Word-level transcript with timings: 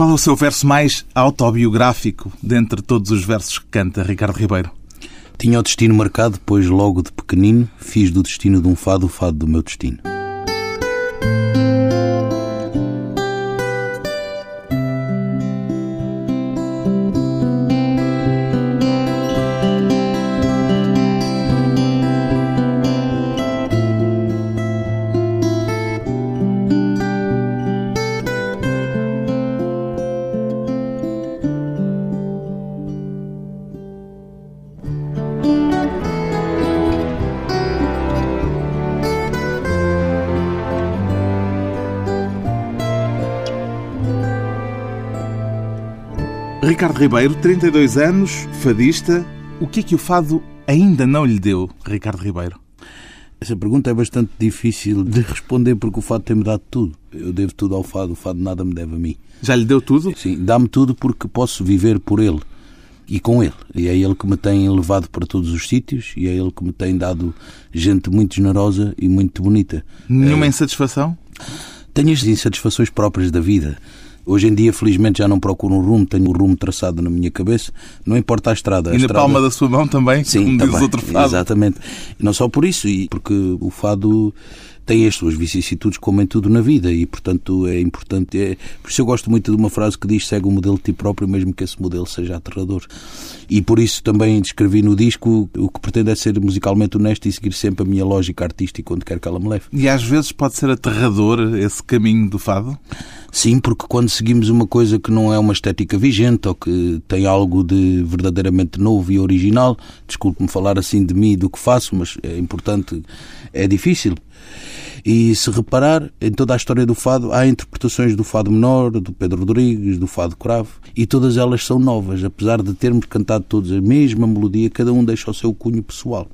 Qual 0.00 0.08
é 0.08 0.14
o 0.14 0.16
seu 0.16 0.34
verso 0.34 0.66
mais 0.66 1.04
autobiográfico 1.14 2.32
dentre 2.42 2.80
todos 2.80 3.10
os 3.10 3.22
versos 3.22 3.58
que 3.58 3.66
canta 3.66 4.02
Ricardo 4.02 4.34
Ribeiro? 4.34 4.70
Tinha 5.36 5.60
o 5.60 5.62
destino 5.62 5.94
marcado, 5.94 6.40
pois 6.46 6.66
logo 6.68 7.02
de 7.02 7.12
pequenino 7.12 7.68
fiz 7.76 8.10
do 8.10 8.22
destino 8.22 8.62
de 8.62 8.68
um 8.68 8.74
fado 8.74 9.04
o 9.04 9.10
fado 9.10 9.36
do 9.36 9.46
meu 9.46 9.62
destino. 9.62 9.98
Ribeiro, 47.00 47.34
32 47.36 47.96
anos, 47.96 48.30
fadista. 48.60 49.24
O 49.58 49.66
que 49.66 49.80
é 49.80 49.82
que 49.82 49.94
o 49.94 49.98
fado 49.98 50.42
ainda 50.66 51.06
não 51.06 51.24
lhe 51.24 51.40
deu, 51.40 51.70
Ricardo 51.82 52.22
Ribeiro? 52.22 52.60
Essa 53.40 53.56
pergunta 53.56 53.88
é 53.88 53.94
bastante 53.94 54.30
difícil 54.38 55.02
de 55.02 55.22
responder 55.22 55.76
porque 55.76 55.98
o 55.98 56.02
fado 56.02 56.24
tem-me 56.24 56.44
dado 56.44 56.60
tudo. 56.70 56.92
Eu 57.10 57.32
devo 57.32 57.54
tudo 57.54 57.74
ao 57.74 57.82
fado, 57.82 58.12
o 58.12 58.14
fado 58.14 58.38
nada 58.38 58.66
me 58.66 58.74
deve 58.74 58.96
a 58.96 58.98
mim. 58.98 59.16
Já 59.40 59.56
lhe 59.56 59.64
deu 59.64 59.80
tudo? 59.80 60.12
Sim, 60.14 60.44
dá-me 60.44 60.68
tudo 60.68 60.94
porque 60.94 61.26
posso 61.26 61.64
viver 61.64 61.98
por 61.98 62.20
ele 62.20 62.40
e 63.08 63.18
com 63.18 63.42
ele. 63.42 63.54
E 63.74 63.88
é 63.88 63.96
ele 63.96 64.14
que 64.14 64.26
me 64.26 64.36
tem 64.36 64.68
levado 64.68 65.08
para 65.08 65.26
todos 65.26 65.54
os 65.54 65.66
sítios 65.66 66.12
e 66.18 66.28
é 66.28 66.36
ele 66.36 66.52
que 66.52 66.62
me 66.62 66.70
tem 66.70 66.98
dado 66.98 67.34
gente 67.72 68.10
muito 68.10 68.34
generosa 68.34 68.94
e 68.98 69.08
muito 69.08 69.42
bonita. 69.42 69.82
Nenhuma 70.06 70.44
é... 70.44 70.48
insatisfação? 70.48 71.16
Tenho 71.94 72.12
as 72.12 72.22
insatisfações 72.24 72.90
próprias 72.90 73.30
da 73.30 73.40
vida. 73.40 73.78
Hoje 74.24 74.48
em 74.48 74.54
dia, 74.54 74.72
felizmente, 74.72 75.18
já 75.18 75.28
não 75.28 75.40
procuro 75.40 75.74
um 75.74 75.80
rumo, 75.80 76.06
tenho 76.06 76.26
o 76.26 76.30
um 76.30 76.32
rumo 76.32 76.56
traçado 76.56 77.02
na 77.02 77.10
minha 77.10 77.30
cabeça, 77.30 77.72
não 78.04 78.16
importa 78.16 78.50
a 78.50 78.52
estrada. 78.52 78.90
A 78.90 78.94
e 78.94 78.98
na 78.98 79.00
estrada... 79.02 79.20
palma 79.20 79.40
da 79.40 79.50
sua 79.50 79.68
mão 79.68 79.86
também, 79.88 80.22
Sim, 80.24 80.44
como 80.44 80.58
também, 80.58 80.74
diz 80.74 80.82
outro 80.82 81.02
fado. 81.02 81.26
Exatamente. 81.26 81.78
Não 82.18 82.32
só 82.32 82.48
por 82.48 82.64
isso, 82.64 82.88
e 82.88 83.08
porque 83.08 83.34
o 83.60 83.70
fado 83.70 84.34
tem 84.90 85.06
as 85.06 85.14
suas 85.14 85.34
vicissitudes 85.34 85.98
como 85.98 86.20
em 86.20 86.26
tudo 86.26 86.48
na 86.48 86.60
vida 86.60 86.90
e, 86.90 87.06
portanto, 87.06 87.64
é 87.68 87.80
importante. 87.80 88.36
É... 88.36 88.56
Por 88.82 88.90
isso 88.90 89.00
eu 89.00 89.06
gosto 89.06 89.30
muito 89.30 89.48
de 89.48 89.56
uma 89.56 89.70
frase 89.70 89.96
que 89.96 90.04
diz 90.04 90.26
segue 90.26 90.48
o 90.48 90.50
modelo 90.50 90.74
de 90.74 90.82
ti 90.82 90.92
próprio, 90.92 91.28
mesmo 91.28 91.52
que 91.52 91.62
esse 91.62 91.80
modelo 91.80 92.04
seja 92.06 92.38
aterrador. 92.38 92.84
E 93.48 93.62
por 93.62 93.78
isso 93.78 94.02
também 94.02 94.40
descrevi 94.40 94.82
no 94.82 94.96
disco 94.96 95.48
o 95.56 95.68
que 95.68 95.78
pretendo 95.78 96.10
é 96.10 96.16
ser 96.16 96.40
musicalmente 96.40 96.96
honesto 96.96 97.28
e 97.28 97.32
seguir 97.32 97.52
sempre 97.52 97.86
a 97.86 97.88
minha 97.88 98.04
lógica 98.04 98.42
artística 98.42 98.92
onde 98.92 99.04
quer 99.04 99.20
que 99.20 99.28
ela 99.28 99.38
me 99.38 99.46
leve. 99.46 99.66
E 99.72 99.88
às 99.88 100.02
vezes 100.02 100.32
pode 100.32 100.56
ser 100.56 100.68
aterrador 100.70 101.54
esse 101.54 101.80
caminho 101.84 102.28
do 102.28 102.40
fado? 102.40 102.76
Sim, 103.30 103.60
porque 103.60 103.86
quando 103.88 104.08
seguimos 104.08 104.48
uma 104.48 104.66
coisa 104.66 104.98
que 104.98 105.12
não 105.12 105.32
é 105.32 105.38
uma 105.38 105.52
estética 105.52 105.96
vigente 105.96 106.48
ou 106.48 106.54
que 106.56 107.00
tem 107.06 107.26
algo 107.26 107.62
de 107.62 108.02
verdadeiramente 108.02 108.80
novo 108.80 109.12
e 109.12 109.20
original, 109.20 109.78
desculpe-me 110.08 110.48
falar 110.48 110.80
assim 110.80 111.06
de 111.06 111.14
mim 111.14 111.32
e 111.32 111.36
do 111.36 111.48
que 111.48 111.60
faço, 111.60 111.94
mas 111.94 112.18
é 112.24 112.36
importante, 112.36 113.00
é 113.52 113.68
difícil. 113.68 114.16
E 115.04 115.34
se 115.34 115.50
reparar, 115.50 116.10
em 116.20 116.30
toda 116.30 116.52
a 116.52 116.56
história 116.56 116.84
do 116.84 116.94
fado, 116.94 117.32
há 117.32 117.46
interpretações 117.46 118.14
do 118.14 118.22
fado 118.22 118.50
menor, 118.50 118.90
do 118.90 119.12
Pedro 119.12 119.40
Rodrigues, 119.40 119.98
do 119.98 120.06
fado 120.06 120.36
cravo, 120.36 120.68
e 120.94 121.06
todas 121.06 121.36
elas 121.36 121.64
são 121.64 121.78
novas, 121.78 122.22
apesar 122.22 122.62
de 122.62 122.74
termos 122.74 123.06
cantado 123.06 123.44
todos 123.48 123.72
a 123.72 123.80
mesma 123.80 124.26
melodia, 124.26 124.68
cada 124.68 124.92
um 124.92 125.04
deixa 125.04 125.30
o 125.30 125.34
seu 125.34 125.54
cunho 125.54 125.82
pessoal. 125.82 126.28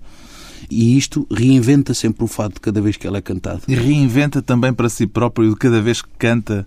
E 0.68 0.96
isto 0.96 1.26
reinventa 1.30 1.94
sempre 1.94 2.24
o 2.24 2.26
fado 2.26 2.60
cada 2.60 2.80
vez 2.80 2.96
que 2.96 3.06
ela 3.06 3.18
é 3.18 3.22
cantado. 3.22 3.62
E 3.68 3.74
reinventa 3.74 4.42
também 4.42 4.72
para 4.72 4.88
si 4.88 5.06
próprio 5.06 5.54
cada 5.54 5.80
vez 5.80 6.02
que 6.02 6.08
canta 6.18 6.66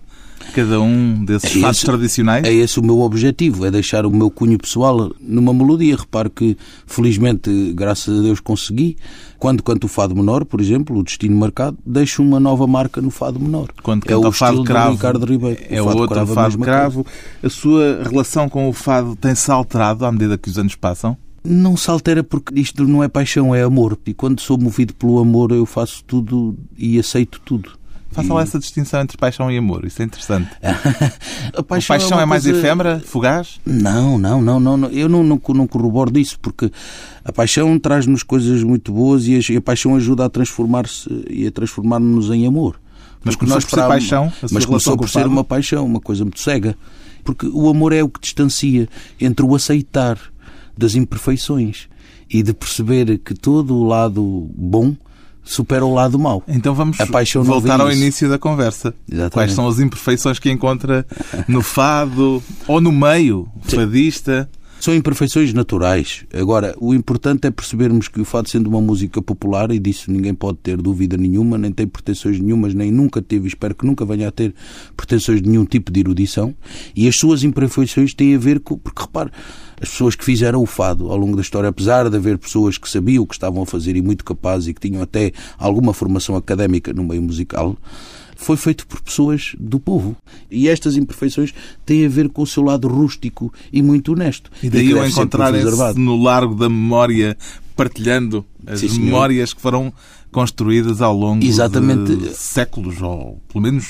cada 0.52 0.80
um 0.80 1.24
desses 1.24 1.62
é 1.62 1.86
tradicionais? 1.86 2.44
É 2.44 2.52
esse 2.52 2.78
o 2.78 2.82
meu 2.82 3.00
objetivo, 3.00 3.66
é 3.66 3.70
deixar 3.70 4.06
o 4.06 4.10
meu 4.10 4.30
cunho 4.30 4.58
pessoal 4.58 5.10
numa 5.20 5.52
melodia. 5.52 5.96
Repare 5.96 6.30
que, 6.30 6.56
felizmente, 6.86 7.72
graças 7.72 8.18
a 8.18 8.22
Deus, 8.22 8.40
consegui. 8.40 8.96
Quando 9.38 9.62
canto 9.62 9.84
o 9.84 9.88
fado 9.88 10.14
menor, 10.14 10.44
por 10.44 10.60
exemplo, 10.60 10.98
o 10.98 11.02
Destino 11.02 11.36
Marcado, 11.36 11.78
deixo 11.84 12.22
uma 12.22 12.38
nova 12.38 12.66
marca 12.66 13.00
no 13.00 13.10
fado 13.10 13.40
menor. 13.40 13.68
Quando 13.82 14.02
canta 14.02 14.12
é 14.12 14.16
o, 14.16 14.28
o 14.28 14.32
fado 14.32 14.64
cravo, 14.64 14.92
Ricardo 14.92 15.24
Ribeiro. 15.24 15.60
É 15.68 15.80
o 15.80 15.86
fado 15.86 15.98
outro 15.98 16.14
cravo, 16.14 16.34
fado 16.34 16.58
cravo. 16.58 17.06
A 17.42 17.48
sua 17.48 18.02
relação 18.02 18.48
com 18.48 18.68
o 18.68 18.72
fado 18.72 19.16
tem-se 19.16 19.50
alterado 19.50 20.04
à 20.04 20.12
medida 20.12 20.36
que 20.36 20.48
os 20.48 20.58
anos 20.58 20.74
passam? 20.74 21.16
não 21.42 21.76
se 21.76 21.90
altera 21.90 22.22
porque 22.22 22.58
isto 22.60 22.86
não 22.86 23.02
é 23.02 23.08
paixão, 23.08 23.54
é 23.54 23.62
amor. 23.62 23.98
E 24.06 24.12
quando 24.12 24.40
sou 24.40 24.58
movido 24.58 24.94
pelo 24.94 25.18
amor, 25.18 25.52
eu 25.52 25.64
faço 25.64 26.04
tudo 26.04 26.54
e 26.76 26.98
aceito 26.98 27.40
tudo. 27.44 27.79
Faça 28.12 28.34
lá 28.34 28.42
essa 28.42 28.58
distinção 28.58 29.00
entre 29.02 29.16
paixão 29.16 29.50
e 29.50 29.56
amor, 29.56 29.84
isso 29.84 30.02
é 30.02 30.04
interessante. 30.04 30.50
a 31.54 31.62
paixão, 31.62 31.96
a 31.96 31.98
paixão 31.98 32.18
é, 32.18 32.22
é, 32.22 32.26
mais 32.26 32.42
coisa... 32.42 32.58
efêmera, 32.58 33.00
fugaz? 33.04 33.60
Não, 33.64 34.18
não, 34.18 34.42
não, 34.42 34.58
não, 34.58 34.88
eu 34.88 35.08
não, 35.08 35.22
não, 35.22 35.40
não 35.54 35.66
corroboro 35.66 36.10
disso, 36.10 36.36
porque 36.40 36.72
a 37.24 37.32
paixão 37.32 37.78
traz-nos 37.78 38.24
coisas 38.24 38.64
muito 38.64 38.92
boas 38.92 39.26
e 39.28 39.56
a, 39.56 39.60
paixão 39.60 39.94
ajuda 39.94 40.24
a 40.24 40.28
transformar-se 40.28 41.08
e 41.30 41.46
a 41.46 41.52
transformar-nos 41.52 42.30
em 42.30 42.46
amor. 42.46 42.80
Mas 43.22 43.36
começou 43.36 43.60
por 43.60 43.70
ser 43.70 43.86
paixão? 43.86 44.32
Mas 44.50 44.64
começou 44.64 44.96
por 44.96 45.08
ser 45.08 45.26
uma 45.26 45.44
paixão, 45.44 45.86
uma 45.86 46.00
coisa 46.00 46.24
muito 46.24 46.40
cega. 46.40 46.76
Porque 47.22 47.46
o 47.46 47.68
amor 47.68 47.92
é 47.92 48.02
o 48.02 48.08
que 48.08 48.20
distancia 48.20 48.88
entre 49.20 49.44
o 49.44 49.54
aceitar 49.54 50.18
das 50.76 50.94
imperfeições 50.94 51.88
e 52.28 52.42
de 52.42 52.52
perceber 52.54 53.18
que 53.18 53.34
todo 53.34 53.76
o 53.76 53.84
lado 53.84 54.50
bom 54.54 54.96
supera 55.42 55.84
o 55.84 55.92
lado 55.92 56.18
mau. 56.18 56.42
Então 56.46 56.74
vamos 56.74 56.96
voltar 57.44 57.80
ao 57.80 57.90
início 57.92 58.28
da 58.28 58.38
conversa. 58.38 58.94
Exatamente. 59.08 59.32
Quais 59.32 59.52
são 59.52 59.68
as 59.68 59.78
imperfeições 59.78 60.38
que 60.38 60.50
encontra 60.50 61.06
no 61.48 61.62
fado 61.62 62.42
ou 62.66 62.80
no 62.80 62.92
meio 62.92 63.48
fadista? 63.62 64.48
São 64.80 64.94
imperfeições 64.94 65.52
naturais. 65.52 66.24
Agora, 66.32 66.74
o 66.80 66.94
importante 66.94 67.46
é 67.46 67.50
percebermos 67.50 68.08
que 68.08 68.18
o 68.18 68.24
fado 68.24 68.48
sendo 68.48 68.66
uma 68.66 68.80
música 68.80 69.20
popular, 69.20 69.70
e 69.70 69.78
disso 69.78 70.10
ninguém 70.10 70.32
pode 70.32 70.56
ter 70.62 70.78
dúvida 70.78 71.18
nenhuma, 71.18 71.58
nem 71.58 71.70
tem 71.70 71.86
pretensões 71.86 72.40
nenhumas, 72.40 72.72
nem 72.72 72.90
nunca 72.90 73.20
teve, 73.20 73.46
espero 73.46 73.74
que 73.74 73.84
nunca 73.84 74.06
venha 74.06 74.28
a 74.28 74.30
ter 74.30 74.54
pretensões 74.96 75.42
de 75.42 75.50
nenhum 75.50 75.66
tipo 75.66 75.92
de 75.92 76.00
erudição, 76.00 76.54
e 76.96 77.06
as 77.06 77.14
suas 77.14 77.44
imperfeições 77.44 78.14
têm 78.14 78.34
a 78.34 78.38
ver 78.38 78.58
com... 78.60 78.78
Porque, 78.78 79.02
repare, 79.02 79.30
as 79.78 79.90
pessoas 79.90 80.14
que 80.14 80.24
fizeram 80.24 80.62
o 80.62 80.66
fado 80.66 81.10
ao 81.10 81.16
longo 81.18 81.36
da 81.36 81.42
história, 81.42 81.68
apesar 81.68 82.08
de 82.08 82.16
haver 82.16 82.38
pessoas 82.38 82.78
que 82.78 82.88
sabiam 82.88 83.22
o 83.22 83.26
que 83.26 83.34
estavam 83.34 83.62
a 83.62 83.66
fazer 83.66 83.96
e 83.96 84.00
muito 84.00 84.24
capazes 84.24 84.68
e 84.68 84.72
que 84.72 84.80
tinham 84.80 85.02
até 85.02 85.30
alguma 85.58 85.92
formação 85.92 86.36
académica 86.36 86.90
no 86.94 87.04
meio 87.04 87.20
musical, 87.20 87.76
foi 88.40 88.56
feito 88.56 88.86
por 88.86 89.00
pessoas 89.00 89.54
do 89.58 89.78
povo. 89.78 90.16
E 90.50 90.68
estas 90.68 90.96
imperfeições 90.96 91.52
têm 91.84 92.06
a 92.06 92.08
ver 92.08 92.28
com 92.30 92.42
o 92.42 92.46
seu 92.46 92.62
lado 92.62 92.88
rústico 92.88 93.52
e 93.72 93.82
muito 93.82 94.12
honesto. 94.12 94.50
E 94.62 94.70
daí 94.70 94.90
eu 94.90 95.06
encontrar 95.06 95.52
no 95.94 96.20
largo 96.20 96.54
da 96.54 96.68
memória, 96.68 97.36
partilhando 97.76 98.44
as 98.66 98.80
Sim, 98.80 99.00
memórias 99.00 99.52
que 99.52 99.60
foram 99.60 99.92
construídas 100.32 101.02
ao 101.02 101.14
longo 101.14 101.44
Exatamente. 101.44 102.16
de 102.16 102.34
séculos, 102.34 103.02
ou 103.02 103.40
pelo 103.52 103.62
menos 103.62 103.86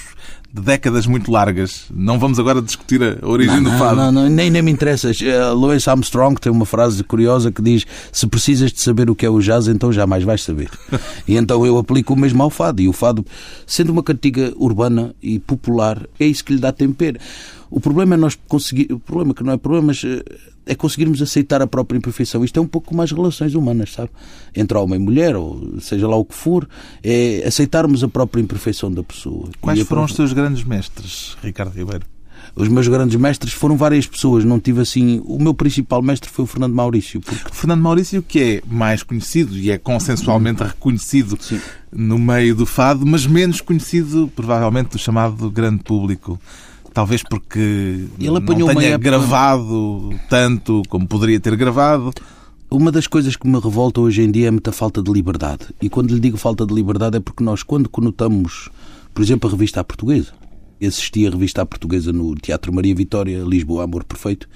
de 0.53 0.61
décadas 0.61 1.07
muito 1.07 1.31
largas. 1.31 1.85
Não 1.95 2.19
vamos 2.19 2.39
agora 2.39 2.61
discutir 2.61 3.01
a 3.03 3.27
origem 3.27 3.61
não, 3.61 3.71
do 3.71 3.79
fado. 3.79 3.97
Não, 3.97 4.13
não, 4.13 4.29
nem, 4.29 4.51
nem 4.51 4.63
me 4.63 4.71
interessa. 4.71 5.11
Uh, 5.11 5.55
Louis 5.55 5.87
Armstrong 5.87 6.41
tem 6.41 6.51
uma 6.51 6.67
frase 6.67 7.05
curiosa 7.05 7.53
que 7.53 7.63
diz: 7.63 7.87
Se 8.13 8.27
precisas 8.27 8.73
de 8.73 8.81
saber 8.81 9.09
o 9.09 9.15
que 9.15 9.25
é 9.25 9.31
o 9.31 9.41
jazz, 9.41 9.69
então 9.69 9.93
jamais 9.93 10.25
vais 10.25 10.43
saber. 10.43 10.71
e 11.27 11.37
então 11.37 11.65
eu 11.65 11.79
aplico 11.79 12.15
o 12.15 12.17
mesmo 12.17 12.43
ao 12.43 12.51
fado. 12.51 12.83
E 12.83 12.89
o 12.89 12.93
fado, 12.93 13.25
sendo 13.67 13.91
uma 13.93 14.03
cantiga 14.03 14.53
urbana 14.57 15.15
e 15.23 15.39
popular, 15.39 16.01
é 16.19 16.27
isso 16.27 16.45
que 16.45 16.53
lhe 16.53 16.61
dá 16.61 16.73
tempero. 16.73 17.19
O 17.71 17.79
problema 17.79 18.15
é 18.15 18.19
nós 18.19 18.37
conseguir, 18.49 18.93
o 18.93 18.99
problema 18.99 19.33
que 19.33 19.45
não 19.45 19.53
é 19.53 19.57
problema, 19.57 19.87
mas 19.89 20.03
eh, 20.05 20.25
é 20.67 20.75
conseguirmos 20.75 21.23
aceitar 21.23 21.63
a 21.63 21.67
própria 21.67 21.99
imperfeição. 21.99 22.45
Isto 22.45 22.59
é 22.59 22.63
um 22.63 22.67
pouco 22.67 22.89
como 22.89 23.03
as 23.03 23.11
relações 23.11 23.55
humanas, 23.55 23.93
sabe? 23.93 24.11
Entre 24.55 24.77
homem 24.77 25.01
e 25.01 25.03
mulher, 25.03 25.37
ou 25.37 25.81
seja 25.81 26.07
lá 26.07 26.17
o 26.17 26.25
que 26.25 26.35
for, 26.35 26.69
é 27.03 27.45
aceitarmos 27.47 28.05
a 28.05 28.09
própria 28.09 28.41
imperfeição 28.41 28.91
da 28.93 29.03
pessoa. 29.03 29.49
Quais 29.61 29.81
foram 29.83 30.05
os 30.05 30.15
seus 30.15 30.33
grandes 30.41 30.65
mestres, 30.65 31.37
Ricardo 31.43 31.77
Ribeiro? 31.77 32.05
Os 32.55 32.69
meus 32.69 32.89
grandes 32.89 33.17
mestres 33.17 33.53
foram 33.53 33.77
várias 33.77 34.07
pessoas, 34.07 34.45
não 34.45 34.59
tive 34.59 34.81
assim. 34.81 35.23
O 35.25 35.39
meu 35.39 35.55
principal 35.55 36.03
mestre 36.03 36.29
foi 36.29 36.45
o 36.45 36.47
Fernando 36.47 36.75
Maurício. 36.75 37.21
Porque... 37.21 37.53
Fernando 37.53 37.81
Maurício, 37.81 38.23
que 38.23 38.41
é 38.41 38.63
mais 38.67 39.03
conhecido 39.03 39.57
e 39.57 39.71
é 39.71 39.79
consensualmente 39.79 40.63
reconhecido 40.63 41.39
Sim. 41.41 41.61
no 41.93 42.19
meio 42.19 42.55
do 42.55 42.67
fado, 42.67 43.07
mas 43.07 43.27
menos 43.27 43.61
conhecido, 43.61 44.31
provavelmente, 44.35 44.91
do 44.91 44.99
chamado 44.99 45.51
grande 45.51 45.83
público. 45.85 46.41
Talvez 46.93 47.23
porque 47.23 48.07
ele 48.19 48.37
apanhou 48.37 48.69
não 48.69 48.75
tenha 48.75 48.95
época... 48.95 49.11
gravado 49.11 50.11
tanto 50.29 50.83
como 50.89 51.07
poderia 51.07 51.39
ter 51.39 51.55
gravado. 51.57 52.13
Uma 52.69 52.91
das 52.91 53.07
coisas 53.07 53.37
que 53.37 53.47
me 53.47 53.59
revolta 53.59 54.01
hoje 54.01 54.23
em 54.23 54.31
dia 54.31 54.49
é 54.49 54.51
muita 54.51 54.73
falta 54.73 55.03
de 55.03 55.11
liberdade. 55.11 55.67
E 55.81 55.89
quando 55.89 56.13
lhe 56.13 56.21
digo 56.21 56.37
falta 56.37 56.67
de 56.67 56.75
liberdade 56.75 57.17
é 57.17 57.21
porque 57.21 57.45
nós, 57.45 57.63
quando 57.63 57.89
conotamos, 57.89 58.71
por 59.15 59.23
exemplo, 59.23 59.49
a 59.49 59.53
revista 59.53 59.81
à 59.81 59.85
portuguesa, 59.85 60.33
assisti 60.87 61.27
a 61.27 61.31
revista 61.31 61.65
portuguesa 61.67 62.13
no 62.13 62.35
Teatro 62.35 62.73
Maria 62.73 62.95
Vitória, 62.95 63.43
Lisboa, 63.43 63.85
Amor 63.85 64.05
Perfeito, 64.05 64.49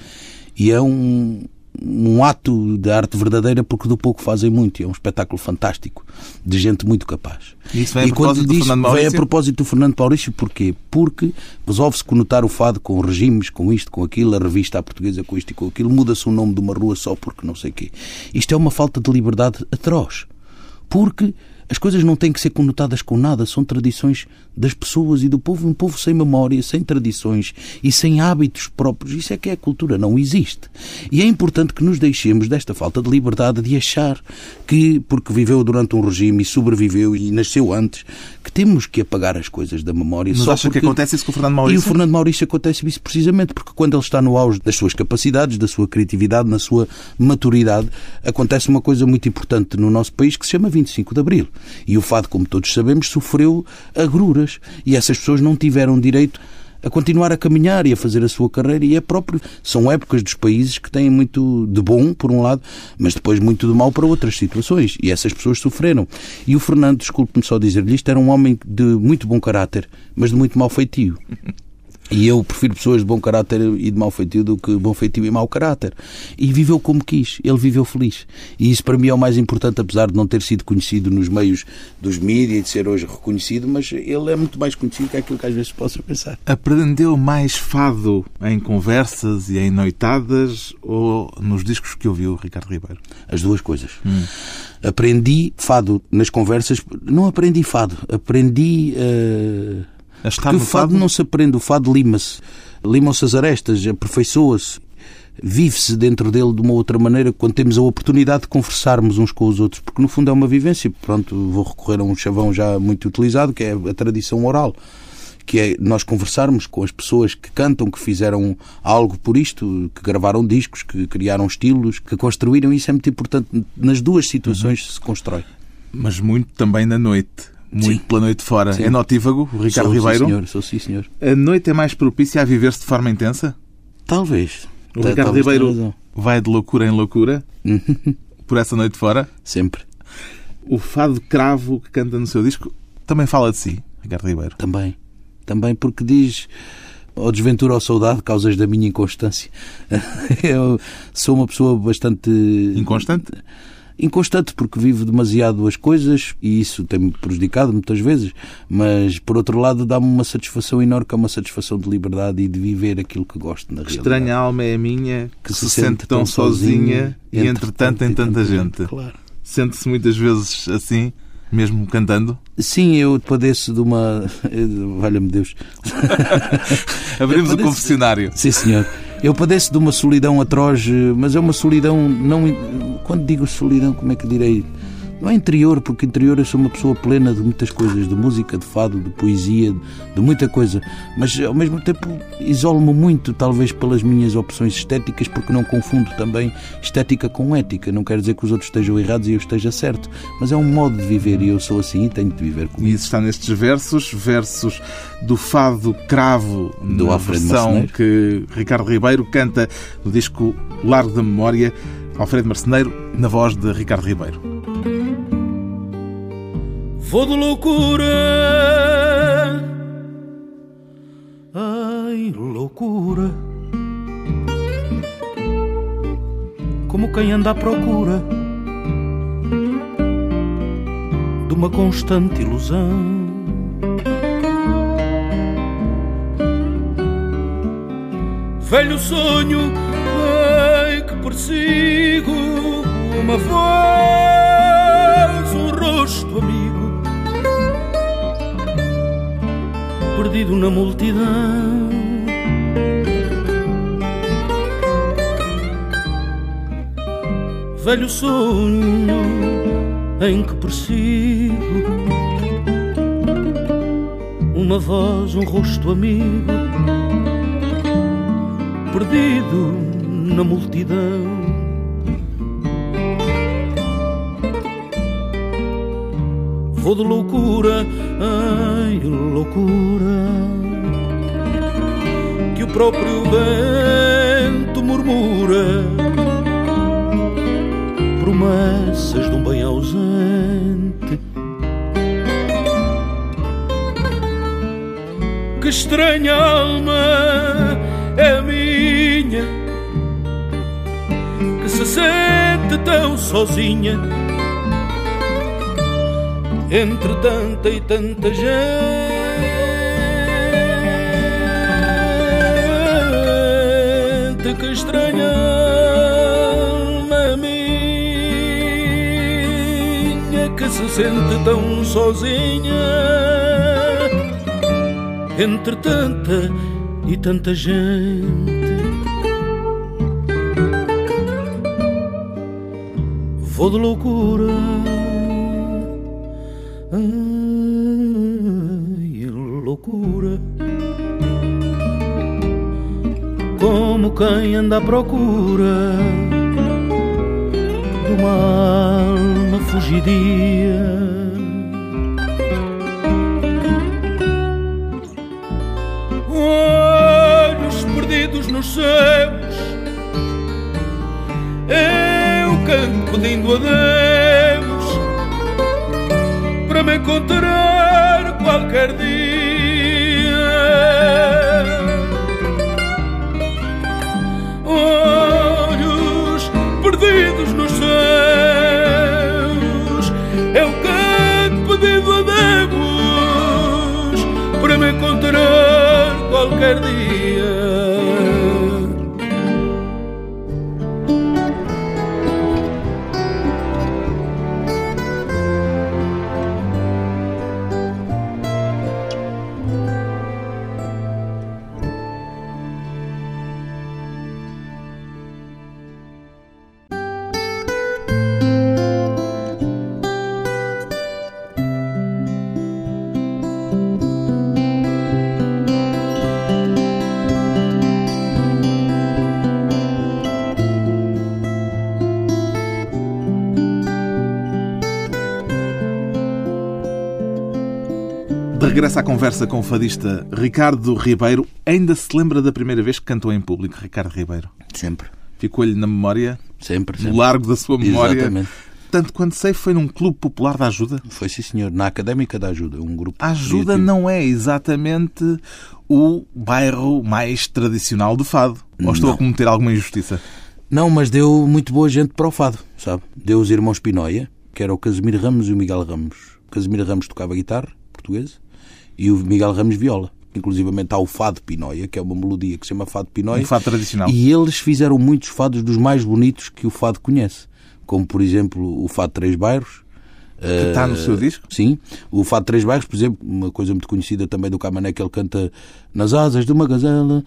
e 0.56 0.71
é 0.71 0.81
um, 0.81 1.45
um 1.83 2.25
ato 2.25 2.79
de 2.79 2.91
arte 2.91 3.17
verdadeira 3.17 3.65
porque 3.65 3.89
do 3.89 3.97
pouco 3.97 4.23
fazem 4.23 4.49
muito. 4.49 4.83
É 4.83 4.87
um 4.87 4.93
espetáculo 4.93 5.37
fantástico 5.37 6.06
de 6.45 6.59
gente 6.59 6.87
muito 6.87 7.06
capaz. 7.06 7.55
E 7.75 7.83
isso 7.83 7.95
vem 7.95 8.05
a 8.11 8.15
propósito 8.15 8.47
diz, 8.47 8.59
do 8.59 8.65
Fernando 8.65 8.83
Maurício? 8.83 9.11
Vem 9.11 9.17
a 9.17 9.19
propósito 9.19 9.56
do 9.56 9.65
Fernando 9.65 9.95
Maurício 9.99 10.33
porquê? 10.33 10.75
Porque 10.91 11.35
resolve-se 11.67 12.05
conotar 12.05 12.45
o 12.45 12.49
fado 12.49 12.79
com 12.79 13.01
regimes, 13.01 13.51
com 13.51 13.73
isto, 13.73 13.91
com 13.91 14.05
aquilo, 14.05 14.35
a 14.35 14.39
revista 14.39 14.79
à 14.79 14.83
portuguesa 14.83 15.25
com 15.25 15.37
isto 15.37 15.51
e 15.51 15.55
com 15.55 15.67
aquilo, 15.67 15.91
muda-se 15.91 16.29
o 16.29 16.33
nome 16.33 16.55
de 16.55 16.61
uma 16.61 16.75
rua 16.75 16.95
só 16.95 17.15
porque 17.17 17.47
não 17.47 17.55
sei 17.55 17.71
o 17.71 17.75
quê. 17.75 17.91
Isto 18.33 18.55
é 18.55 18.56
uma 18.56 18.71
falta 18.71 19.01
de 19.01 19.11
liberdade 19.11 19.67
atroz. 19.73 20.27
Porque 20.89 21.35
as 21.69 21.79
coisas 21.79 22.05
não 22.05 22.15
têm 22.15 22.33
que 22.33 22.41
ser 22.41 22.51
conotadas 22.51 23.03
com 23.03 23.17
nada, 23.17 23.45
são 23.47 23.65
tradições 23.65 24.27
das 24.56 24.75
pessoas 24.75 25.23
e 25.23 25.29
do 25.29 25.39
povo. 25.39 25.69
Um 25.69 25.75
povo 25.75 25.99
sem 25.99 26.15
memória, 26.15 26.62
sem 26.62 26.83
tradições 26.83 27.55
e 27.83 27.91
sem 27.91 28.21
hábitos 28.21 28.69
próprios. 28.69 29.15
Isso 29.15 29.33
é 29.33 29.37
que 29.37 29.51
é 29.51 29.53
a 29.53 29.56
cultura, 29.56 29.99
não 29.99 30.19
existe. 30.19 30.69
E 31.11 31.23
é 31.23 31.25
importante 31.25 31.73
que 31.73 31.85
nos 31.85 31.99
deixemos 31.99 32.49
desta 32.49 32.75
falta 32.75 33.03
de 33.03 33.11
liberdade 33.11 33.61
de 33.62 33.77
achar 33.77 34.21
que, 34.67 35.01
porque 35.01 35.33
viveu 35.33 35.62
durante 35.65 35.97
um 35.97 36.01
regime 36.01 36.43
e 36.43 36.47
sobreviveu 36.47 37.15
e 37.17 37.31
nasceu 37.31 37.73
antes, 37.73 38.05
que 38.43 38.53
temos 38.53 38.87
que 38.87 39.01
apagar 39.01 39.37
as 39.37 39.49
coisas 39.49 39.83
da 39.83 39.93
memória. 39.93 40.33
Mas 40.35 40.43
só 40.43 40.53
acha 40.53 40.69
porque... 40.69 40.81
que 40.81 40.87
acontece 40.87 41.17
isso 41.17 41.25
com 41.25 41.31
o 41.31 41.35
Fernando 41.35 41.55
Maurício? 41.55 41.77
E 41.77 41.79
o 41.79 41.83
Fernando 41.83 42.11
Maurício 42.11 42.45
acontece 42.45 42.87
isso 42.87 43.01
precisamente 43.01 43.55
porque 43.55 43.73
quando 43.75 43.95
ele 43.95 44.03
está 44.03 44.21
no 44.21 44.37
auge 44.37 44.61
das 44.62 44.77
suas 44.77 44.95
capacidades, 44.95 45.59
da 45.59 45.67
sua 45.67 45.89
criatividade, 45.89 46.49
na 46.49 46.59
sua 46.59 46.89
maturidade, 47.19 47.89
acontece 48.25 48.69
uma 48.69 48.81
coisa 48.81 49.06
muito 49.06 49.29
importante 49.29 49.77
no 49.77 49.91
nosso 49.91 50.12
país 50.12 50.37
que 50.37 50.45
se 50.45 50.53
chama 50.53 50.69
25 50.69 51.15
de 51.15 51.21
Abril. 51.21 51.49
E 51.87 51.97
o 51.97 52.01
fado, 52.01 52.29
como 52.29 52.47
todos 52.47 52.73
sabemos, 52.73 53.09
sofreu 53.09 53.65
agruras. 53.95 54.44
E 54.85 54.96
essas 54.96 55.19
pessoas 55.19 55.41
não 55.41 55.56
tiveram 55.56 55.99
direito 55.99 56.41
a 56.85 56.91
continuar 56.91 57.32
a 57.32 57.37
caminhar 57.37 57.87
e 57.87 57.93
a 57.93 57.96
fazer 57.96 58.23
a 58.23 58.29
sua 58.29 58.49
carreira 58.50 58.85
e 58.85 58.94
é 58.94 59.00
próprio. 59.00 59.41
São 59.62 59.91
épocas 59.91 60.23
dos 60.23 60.35
países 60.35 60.79
que 60.79 60.91
têm 60.91 61.08
muito 61.08 61.67
de 61.69 61.81
bom, 61.81 62.12
por 62.12 62.31
um 62.31 62.43
lado, 62.43 62.62
mas 62.99 63.14
depois 63.14 63.41
muito 63.41 63.67
de 63.67 63.73
mal 63.73 63.91
para 63.91 64.05
outras 64.05 64.37
situações. 64.37 64.99
E 65.02 65.11
essas 65.11 65.32
pessoas 65.32 65.58
sofreram. 65.58 66.06
E 66.46 66.55
o 66.55 66.61
Fernando, 66.61 66.99
desculpe-me 66.99 67.44
só 67.44 67.58
dizer-lhe 67.58 67.94
isto, 67.94 68.08
era 68.08 68.19
um 68.19 68.29
homem 68.29 68.58
de 68.67 68.82
muito 68.82 69.26
bom 69.26 69.41
caráter, 69.41 69.88
mas 70.14 70.31
de 70.31 70.37
muito 70.37 70.58
mau 70.58 70.69
feitio. 70.69 71.19
E 72.11 72.27
eu 72.27 72.45
prefiro 72.45 72.75
pessoas 72.75 73.01
de 73.01 73.06
bom 73.06 73.19
caráter 73.19 73.61
e 73.61 73.91
de 73.91 73.99
mau 73.99 74.11
feitio 74.11 74.45
do 74.45 74.56
que 74.56 74.77
bom 74.77 74.93
feitio 74.93 75.25
e 75.25 75.31
mau 75.31 75.49
caráter. 75.49 75.95
E 76.39 76.53
viveu 76.53 76.79
como 76.79 77.03
quis, 77.03 77.39
ele 77.43 77.56
viveu 77.56 77.85
feliz. 77.85 78.27
E 78.59 78.71
isso 78.71 78.85
para 78.85 78.99
mim 78.99 79.09
é 79.09 79.15
o 79.15 79.19
mais 79.19 79.39
importante, 79.39 79.81
apesar 79.81 80.09
de 80.09 80.15
não 80.15 80.27
ter 80.27 80.43
sido 80.43 80.65
conhecido 80.65 81.11
nos 81.11 81.29
meios 81.29 81.65
dos 82.01 82.19
mídias 82.19 82.59
e 82.59 82.62
de 82.62 82.69
ser 82.69 82.87
hoje 82.87 83.06
reconhecido, 83.06 83.67
mas 83.67 83.91
ele 83.91 84.31
é 84.31 84.37
muito 84.37 84.59
mais 84.59 84.75
conhecido 84.75 85.09
que 85.09 85.17
aquilo 85.17 85.39
que 85.39 85.47
às 85.47 85.55
vezes 85.55 85.73
possa 85.73 86.03
pensar. 86.03 86.39
Aprendeu 86.45 87.17
mais 87.17 87.56
fado 87.56 88.25
em 88.43 88.61
conversas 88.61 89.49
e 89.49 89.59
em 89.59 89.71
noitadas 89.71 90.75
ou 90.83 91.33
nos 91.41 91.65
discos 91.65 91.95
que 91.95 92.06
ouviu 92.06 92.37
Ricardo 92.37 92.69
Ribeiro? 92.71 93.01
As 93.27 93.41
duas 93.41 93.61
coisas. 93.61 93.93
Hum. 94.05 94.25
Aprendi 94.83 95.55
fado 95.56 96.03
nas 96.12 96.29
conversas, 96.29 96.83
não 97.03 97.27
aprendi 97.27 97.62
fado, 97.62 97.97
aprendi. 98.09 98.95
Uh 98.95 99.94
porque 100.31 100.56
o 100.56 100.61
fado, 100.61 100.65
fado 100.65 100.99
não 100.99 101.09
se 101.09 101.23
aprende, 101.23 101.56
o 101.56 101.61
fado 101.61 101.93
lima-se. 101.93 102.41
Limam-se 102.85 103.25
as 103.25 103.35
arestas, 103.35 103.87
aperfeiçoa-se 103.87 104.81
vive-se 105.43 105.97
dentro 105.97 106.31
dele 106.31 106.53
de 106.53 106.61
uma 106.61 106.73
outra 106.73 106.99
maneira 106.99 107.32
quando 107.32 107.55
temos 107.55 107.79
a 107.79 107.82
oportunidade 107.82 108.43
de 108.43 108.49
conversarmos 108.49 109.19
uns 109.19 109.32
com 109.32 109.47
os 109.47 109.61
outros, 109.61 109.81
porque 109.81 110.00
no 110.00 110.09
fundo 110.09 110.31
é 110.31 110.32
uma 110.32 110.47
vivência. 110.47 110.93
Pronto, 111.03 111.35
vou 111.50 111.65
recorrer 111.65 112.00
a 112.00 112.05
um 112.05 112.15
chavão 112.15 112.53
já 112.53 112.79
muito 112.79 113.09
utilizado, 113.09 113.53
que 113.53 113.65
é 113.65 113.73
a 113.73 113.94
tradição 113.94 114.44
oral, 114.47 114.75
que 115.44 115.59
é 115.59 115.76
nós 115.79 116.03
conversarmos 116.03 116.67
com 116.67 116.82
as 116.82 116.91
pessoas 116.91 117.35
que 117.35 117.50
cantam, 117.50 117.91
que 117.91 117.99
fizeram 117.99 118.56
algo 118.82 119.19
por 119.19 119.37
isto, 119.37 119.91
que 119.94 120.03
gravaram 120.03 120.47
discos, 120.47 120.82
que 120.82 121.06
criaram 121.06 121.47
estilos, 121.47 121.99
que 121.99 122.17
construíram. 122.17 122.73
Isso 122.73 122.91
é 122.91 122.93
muito 122.93 123.09
importante. 123.09 123.49
Nas 123.77 124.00
duas 124.00 124.29
situações 124.29 124.85
uhum. 124.87 124.93
se 124.93 125.00
constrói. 125.00 125.44
Mas 125.93 126.19
muito 126.19 126.49
também 126.55 126.87
na 126.87 126.99
noite 126.99 127.54
muito 127.70 128.00
sim. 128.00 128.06
pela 128.06 128.20
noite 128.20 128.43
fora. 128.43 128.72
Sim. 128.72 128.84
É 128.84 128.90
notívago, 128.90 129.49
o 129.52 129.58
Ricardo 129.58 129.87
sou, 129.87 129.94
Ribeiro? 129.94 130.19
Sim, 130.19 130.26
senhor. 130.26 130.46
Sou 130.46 130.62
sim, 130.62 130.78
senhor. 130.78 131.06
A 131.20 131.34
noite 131.34 131.70
é 131.70 131.72
mais 131.72 131.94
propícia 131.94 132.40
a 132.40 132.44
viver-se 132.44 132.81
de 132.81 132.87
forma 132.87 133.11
intensa? 133.11 133.55
Talvez. 134.06 134.69
O 134.96 135.00
Ricardo 135.00 135.25
Talvez 135.25 135.46
Ribeiro 135.46 135.94
vai 136.14 136.40
de 136.40 136.50
loucura 136.50 136.87
em 136.87 136.90
loucura 136.90 137.44
por 138.46 138.58
essa 138.58 138.76
noite 138.76 138.96
fora? 138.96 139.28
Sempre. 139.43 139.82
O 140.66 140.78
fado 140.78 141.20
cravo 141.20 141.81
que 141.81 141.90
canta 141.90 142.19
no 142.19 142.26
seu 142.26 142.43
disco 142.43 142.72
também 143.06 143.26
fala 143.26 143.50
de 143.50 143.58
si, 143.58 143.82
Ricardo 144.02 144.26
Ribeiro? 144.26 144.56
Também. 144.56 144.96
Também 145.44 145.75
porque 145.75 146.05
diz 146.05 146.49
ou 147.14 147.31
desventura 147.31 147.75
ou 147.75 147.81
saudade, 147.81 148.22
causas 148.22 148.56
da 148.56 148.67
minha 148.67 148.88
inconstância. 148.88 149.50
Eu 150.43 150.81
sou 151.12 151.37
uma 151.37 151.46
pessoa 151.46 151.78
bastante. 151.78 152.31
Inconstante? 152.76 153.31
Inconstante 153.99 154.55
porque 154.55 154.79
vivo 154.79 155.05
demasiado 155.05 155.67
as 155.67 155.76
coisas 155.76 156.35
e 156.43 156.61
isso 156.61 156.85
tem-me 156.85 157.11
prejudicado 157.12 157.73
muitas 157.73 158.00
vezes, 158.00 158.32
mas 158.69 159.19
por 159.19 159.37
outro 159.37 159.58
lado 159.58 159.87
dá-me 159.87 160.06
uma 160.06 160.25
satisfação 160.25 160.82
enorme, 160.82 161.06
que 161.06 161.14
é 161.14 161.17
uma 161.17 161.29
satisfação 161.29 161.79
de 161.79 161.88
liberdade 161.88 162.43
e 162.43 162.49
de 162.49 162.58
viver 162.58 162.99
aquilo 162.99 163.25
que 163.25 163.38
gosto 163.38 163.70
na 163.70 163.82
realidade. 163.82 163.99
Estranha 163.99 164.37
alma 164.37 164.64
é 164.64 164.75
a 164.75 164.79
minha 164.79 165.31
que, 165.43 165.52
que 165.52 165.55
se, 165.55 165.70
se, 165.70 165.81
sente 165.82 166.06
tão 166.06 166.26
sozinha 166.26 167.17
e 167.32 167.46
entretanto 167.46 167.99
tem 167.99 168.12
tanta 168.12 168.44
gente. 168.44 168.85
Claro. 168.85 169.14
Sente-se 169.43 169.88
muitas 169.88 170.17
vezes 170.17 170.67
assim, 170.69 171.12
mesmo 171.52 171.87
cantando? 171.87 172.38
Sim, 172.58 172.96
eu 172.96 173.20
padeço 173.20 173.73
de 173.73 173.81
uma. 173.81 174.25
Valha-me 174.99 175.29
Deus. 175.29 175.55
Abrimos 177.20 177.50
padeço... 177.50 177.55
o 177.55 177.70
confessionário. 177.70 178.31
Sim, 178.35 178.50
senhor. 178.50 178.87
Eu 179.25 179.32
padeço 179.32 179.73
de 179.73 179.79
uma 179.79 179.91
solidão 179.91 180.38
atroz, 180.38 180.87
mas 181.17 181.35
é 181.35 181.41
uma 181.41 181.55
solidão 181.55 182.06
não. 182.06 182.44
Quando 183.05 183.25
digo 183.25 183.47
solidão, 183.47 183.94
como 183.94 184.12
é 184.12 184.15
que 184.15 184.26
direi? 184.26 184.62
Não 185.25 185.31
é 185.31 185.35
interior, 185.35 185.81
porque 185.81 186.05
interior 186.05 186.38
eu 186.38 186.44
sou 186.44 186.61
uma 186.61 186.69
pessoa 186.69 186.94
plena 186.94 187.32
de 187.32 187.41
muitas 187.41 187.71
coisas, 187.71 188.06
de 188.06 188.15
música, 188.15 188.59
de 188.59 188.67
fado, 188.67 189.00
de 189.00 189.09
poesia, 189.09 189.75
de 190.15 190.21
muita 190.21 190.47
coisa. 190.47 190.82
Mas 191.17 191.41
ao 191.41 191.55
mesmo 191.55 191.81
tempo 191.81 192.06
isolo-me 192.38 192.93
muito, 192.93 193.32
talvez 193.32 193.73
pelas 193.73 194.03
minhas 194.03 194.37
opções 194.37 194.75
estéticas, 194.75 195.26
porque 195.26 195.50
não 195.50 195.65
confundo 195.65 196.11
também 196.19 196.53
estética 196.82 197.26
com 197.26 197.56
ética. 197.56 197.91
Não 197.91 198.05
quer 198.05 198.21
dizer 198.21 198.35
que 198.35 198.44
os 198.44 198.53
outros 198.53 198.69
estejam 198.69 199.00
errados 199.00 199.26
e 199.26 199.32
eu 199.32 199.38
esteja 199.38 199.73
certo, 199.73 200.11
mas 200.38 200.53
é 200.53 200.56
um 200.56 200.62
modo 200.62 200.99
de 200.99 201.06
viver 201.06 201.41
e 201.41 201.49
eu 201.49 201.59
sou 201.59 201.81
assim 201.81 202.05
e 202.05 202.11
tenho 202.11 202.31
de 202.31 202.44
viver 202.44 202.69
comigo. 202.69 202.93
E 202.93 202.94
isso 202.94 203.05
está 203.05 203.19
nestes 203.19 203.49
versos, 203.59 204.12
versos 204.12 204.82
do 205.23 205.38
fado 205.38 205.97
cravo, 206.06 206.70
do 206.82 207.11
Alfredo 207.11 207.41
versão 207.41 207.73
Marceneiro. 207.79 207.93
que 207.94 208.44
Ricardo 208.55 208.85
Ribeiro 208.85 209.25
canta 209.25 209.70
no 210.05 210.12
disco 210.12 210.55
Largo 210.84 211.13
da 211.13 211.22
Memória. 211.22 211.72
Alfredo 212.17 212.46
Marceneiro, 212.46 212.93
na 213.19 213.27
voz 213.27 213.56
de 213.56 213.72
Ricardo 213.72 214.06
Ribeiro. 214.06 214.54
Vou 217.15 217.27
de 217.27 217.37
loucura, 217.37 218.05
ai, 221.55 222.35
loucura, 222.37 223.31
como 226.89 227.13
quem 227.13 227.31
anda 227.31 227.51
à 227.53 227.55
procura 227.55 228.21
de 231.47 231.55
uma 231.55 231.71
constante 231.71 232.43
ilusão. 232.43 232.91
Velho 238.59 238.99
sonho, 238.99 239.73
ai, 240.85 241.01
que 241.03 241.15
persigo 241.23 242.33
uma 243.23 243.39
voz, 243.39 244.35
um 245.55 245.71
rosto 245.71 246.39
amigo 246.41 246.64
perdido 250.17 250.56
na 250.56 250.71
multidão. 250.71 251.89
Velho 257.85 258.09
sonho 258.09 259.21
em 260.21 260.43
que 260.43 260.55
persigo 260.55 261.55
uma 264.55 264.79
voz, 264.79 265.35
um 265.35 265.44
rosto 265.44 265.91
amigo, 265.91 266.47
perdido 268.93 269.75
na 270.35 270.43
multidão. 270.44 271.33
Vou 276.84 276.94
de 276.94 277.03
loucura 277.03 277.86
ai, 278.20 279.00
loucura. 279.03 280.29
Que 282.55 282.62
o 282.62 282.67
próprio 282.67 283.22
vento 283.22 284.82
murmura, 284.82 285.82
promessas 288.20 289.31
de 289.31 289.34
um 289.34 289.43
bem 289.43 289.62
ausente. 289.62 291.19
Que 295.62 295.69
estranha 295.70 296.34
alma 296.34 296.93
é 298.19 298.29
a 298.29 298.43
minha 298.43 299.44
que 301.62 301.69
se 301.70 301.86
sente 301.86 302.76
tão 302.84 303.17
sozinha 303.17 303.98
entre 306.76 307.14
tanta 307.22 307.69
e 307.69 307.81
tanta 307.81 308.34
gente 308.34 308.44
que 314.58 314.72
estranha 314.72 315.32
minha 317.38 317.69
que 320.56 320.69
se 320.69 320.88
sente 320.88 321.44
tão 321.44 321.84
sozinha 321.84 322.72
entre 325.38 325.76
tanta 325.76 326.50
e 327.06 327.16
tanta 327.16 327.54
gente. 327.54 328.52
Vou 333.38 333.70
de 333.70 333.78
loucura, 333.78 334.52
ai, 336.94 337.03
loucura, 339.65 340.41
como 343.58 344.13
quem 344.13 344.55
anda 344.55 344.77
à 344.77 344.81
procura 344.81 345.93
de 348.06 348.13
uma 348.13 348.31
alma 349.10 349.58
fugidia. 349.70 350.84
olhos 356.31 357.84
perdidos 357.94 358.46
nos 358.46 358.74
céus. 358.74 359.56
Eu 361.69 362.56
canto 362.67 363.13
pedindo 363.13 363.55
a 363.55 363.58
Deus 363.58 364.44
encontrar 366.94 368.39
qualquer 368.43 368.93
dia. 368.93 370.34
Olhos 374.65 376.51
perdidos 376.82 377.53
nos 377.53 377.72
céus. 377.72 377.84
Eu 380.55 380.72
canto 380.82 381.79
pedindo 381.79 382.13
a 382.13 382.22
Deus 382.22 384.20
para 384.60 384.79
me 384.79 384.91
encontrar 384.91 386.17
qualquer 386.31 386.81
dia. 386.81 386.94
De 428.84 428.88
regresso 428.88 428.98
à 428.98 429.03
conversa 429.03 429.46
com 429.46 429.60
o 429.60 429.62
fadista 429.62 430.26
Ricardo 430.31 430.93
Ribeiro, 430.94 431.46
ainda 431.64 431.94
se 431.94 432.14
lembra 432.14 432.43
da 432.43 432.53
primeira 432.53 432.82
vez 432.82 432.98
que 432.98 433.06
cantou 433.06 433.32
em 433.32 433.41
público, 433.41 433.79
Ricardo 433.81 434.10
Ribeiro? 434.12 434.50
Sempre. 434.74 435.08
Ficou-lhe 435.38 435.74
na 435.74 435.86
memória, 435.86 436.38
Sempre, 436.60 436.98
no 436.98 437.05
sempre. 437.05 437.17
largo 437.19 437.48
da 437.48 437.56
sua 437.56 437.79
memória. 437.79 438.12
Exatamente. 438.12 438.50
Tanto 438.91 439.10
quanto 439.14 439.34
sei, 439.36 439.55
foi 439.55 439.72
num 439.72 439.88
clube 439.88 440.19
popular 440.19 440.58
da 440.58 440.67
ajuda. 440.67 441.00
Foi 441.08 441.31
sim, 441.31 441.41
senhor. 441.41 441.70
Na 441.70 441.86
Académica 441.86 442.38
da 442.38 442.48
Ajuda, 442.48 442.79
um 442.79 442.94
grupo. 442.94 443.17
A 443.24 443.31
ajuda 443.31 443.72
criativo. 443.72 443.86
não 443.86 444.10
é 444.10 444.22
exatamente 444.22 445.24
o 445.88 446.26
bairro 446.34 447.03
mais 447.03 447.48
tradicional 447.48 448.14
do 448.19 448.22
Fado. 448.22 448.58
Ou 448.84 448.93
estou 448.93 449.08
a 449.08 449.12
Não. 449.12 449.17
cometer 449.17 449.48
alguma 449.48 449.72
injustiça? 449.72 450.20
Não, 450.69 450.91
mas 450.91 451.08
deu 451.08 451.46
muito 451.48 451.72
boa 451.72 451.88
gente 451.88 452.12
para 452.12 452.29
o 452.29 452.31
fado, 452.31 452.58
sabe? 452.76 453.03
Deu 453.17 453.41
os 453.41 453.50
irmãos 453.50 453.79
Pinóia, 453.79 454.31
que 454.55 454.62
era 454.62 454.74
o 454.74 454.76
Casimiro 454.76 455.19
Ramos 455.19 455.48
e 455.48 455.55
o 455.55 455.56
Miguel 455.56 455.82
Ramos. 455.84 456.36
O 456.46 456.50
Casimiro 456.50 456.84
Ramos 456.84 457.08
tocava 457.08 457.34
guitarra 457.34 457.69
portuguesa 457.91 458.44
e 458.96 459.10
o 459.10 459.17
Miguel 459.17 459.53
Ramos 459.53 459.77
viola. 459.77 460.10
Inclusivamente 460.34 460.93
há 460.93 460.98
o 460.98 461.06
Fado 461.06 461.41
Pinóia, 461.43 461.86
que 461.86 461.98
é 461.98 462.03
uma 462.03 462.15
melodia 462.15 462.58
que 462.58 462.67
se 462.67 462.70
chama 462.70 462.86
Fado 462.86 463.08
Pinóia. 463.13 463.43
Um 463.43 463.46
fado 463.46 463.65
tradicional. 463.65 464.10
E 464.10 464.32
eles 464.32 464.58
fizeram 464.58 464.98
muitos 464.98 465.29
fados 465.29 465.63
dos 465.63 465.77
mais 465.77 466.05
bonitos 466.05 466.48
que 466.48 466.67
o 466.67 466.70
fado 466.70 467.01
conhece. 467.01 467.46
Como, 467.86 468.05
por 468.06 468.20
exemplo, 468.20 468.82
o 468.82 468.89
Fado 468.89 469.13
Três 469.13 469.36
Bairros. 469.36 469.83
Que 470.41 470.69
está 470.69 470.86
no 470.86 470.96
seu 470.96 471.17
disco? 471.17 471.46
Sim. 471.50 471.79
O 472.10 472.22
Fado 472.24 472.44
Três 472.44 472.64
Bairros, 472.64 472.86
por 472.86 472.96
exemplo, 472.96 473.19
uma 473.22 473.50
coisa 473.50 473.72
muito 473.72 473.88
conhecida 473.88 474.26
também 474.26 474.50
do 474.50 474.58
Camané, 474.58 474.93
que 474.93 475.00
ele 475.00 475.08
canta 475.08 475.50
nas 475.94 476.12
asas 476.12 476.44
de 476.44 476.53
uma 476.53 476.67
gazela. 476.67 477.24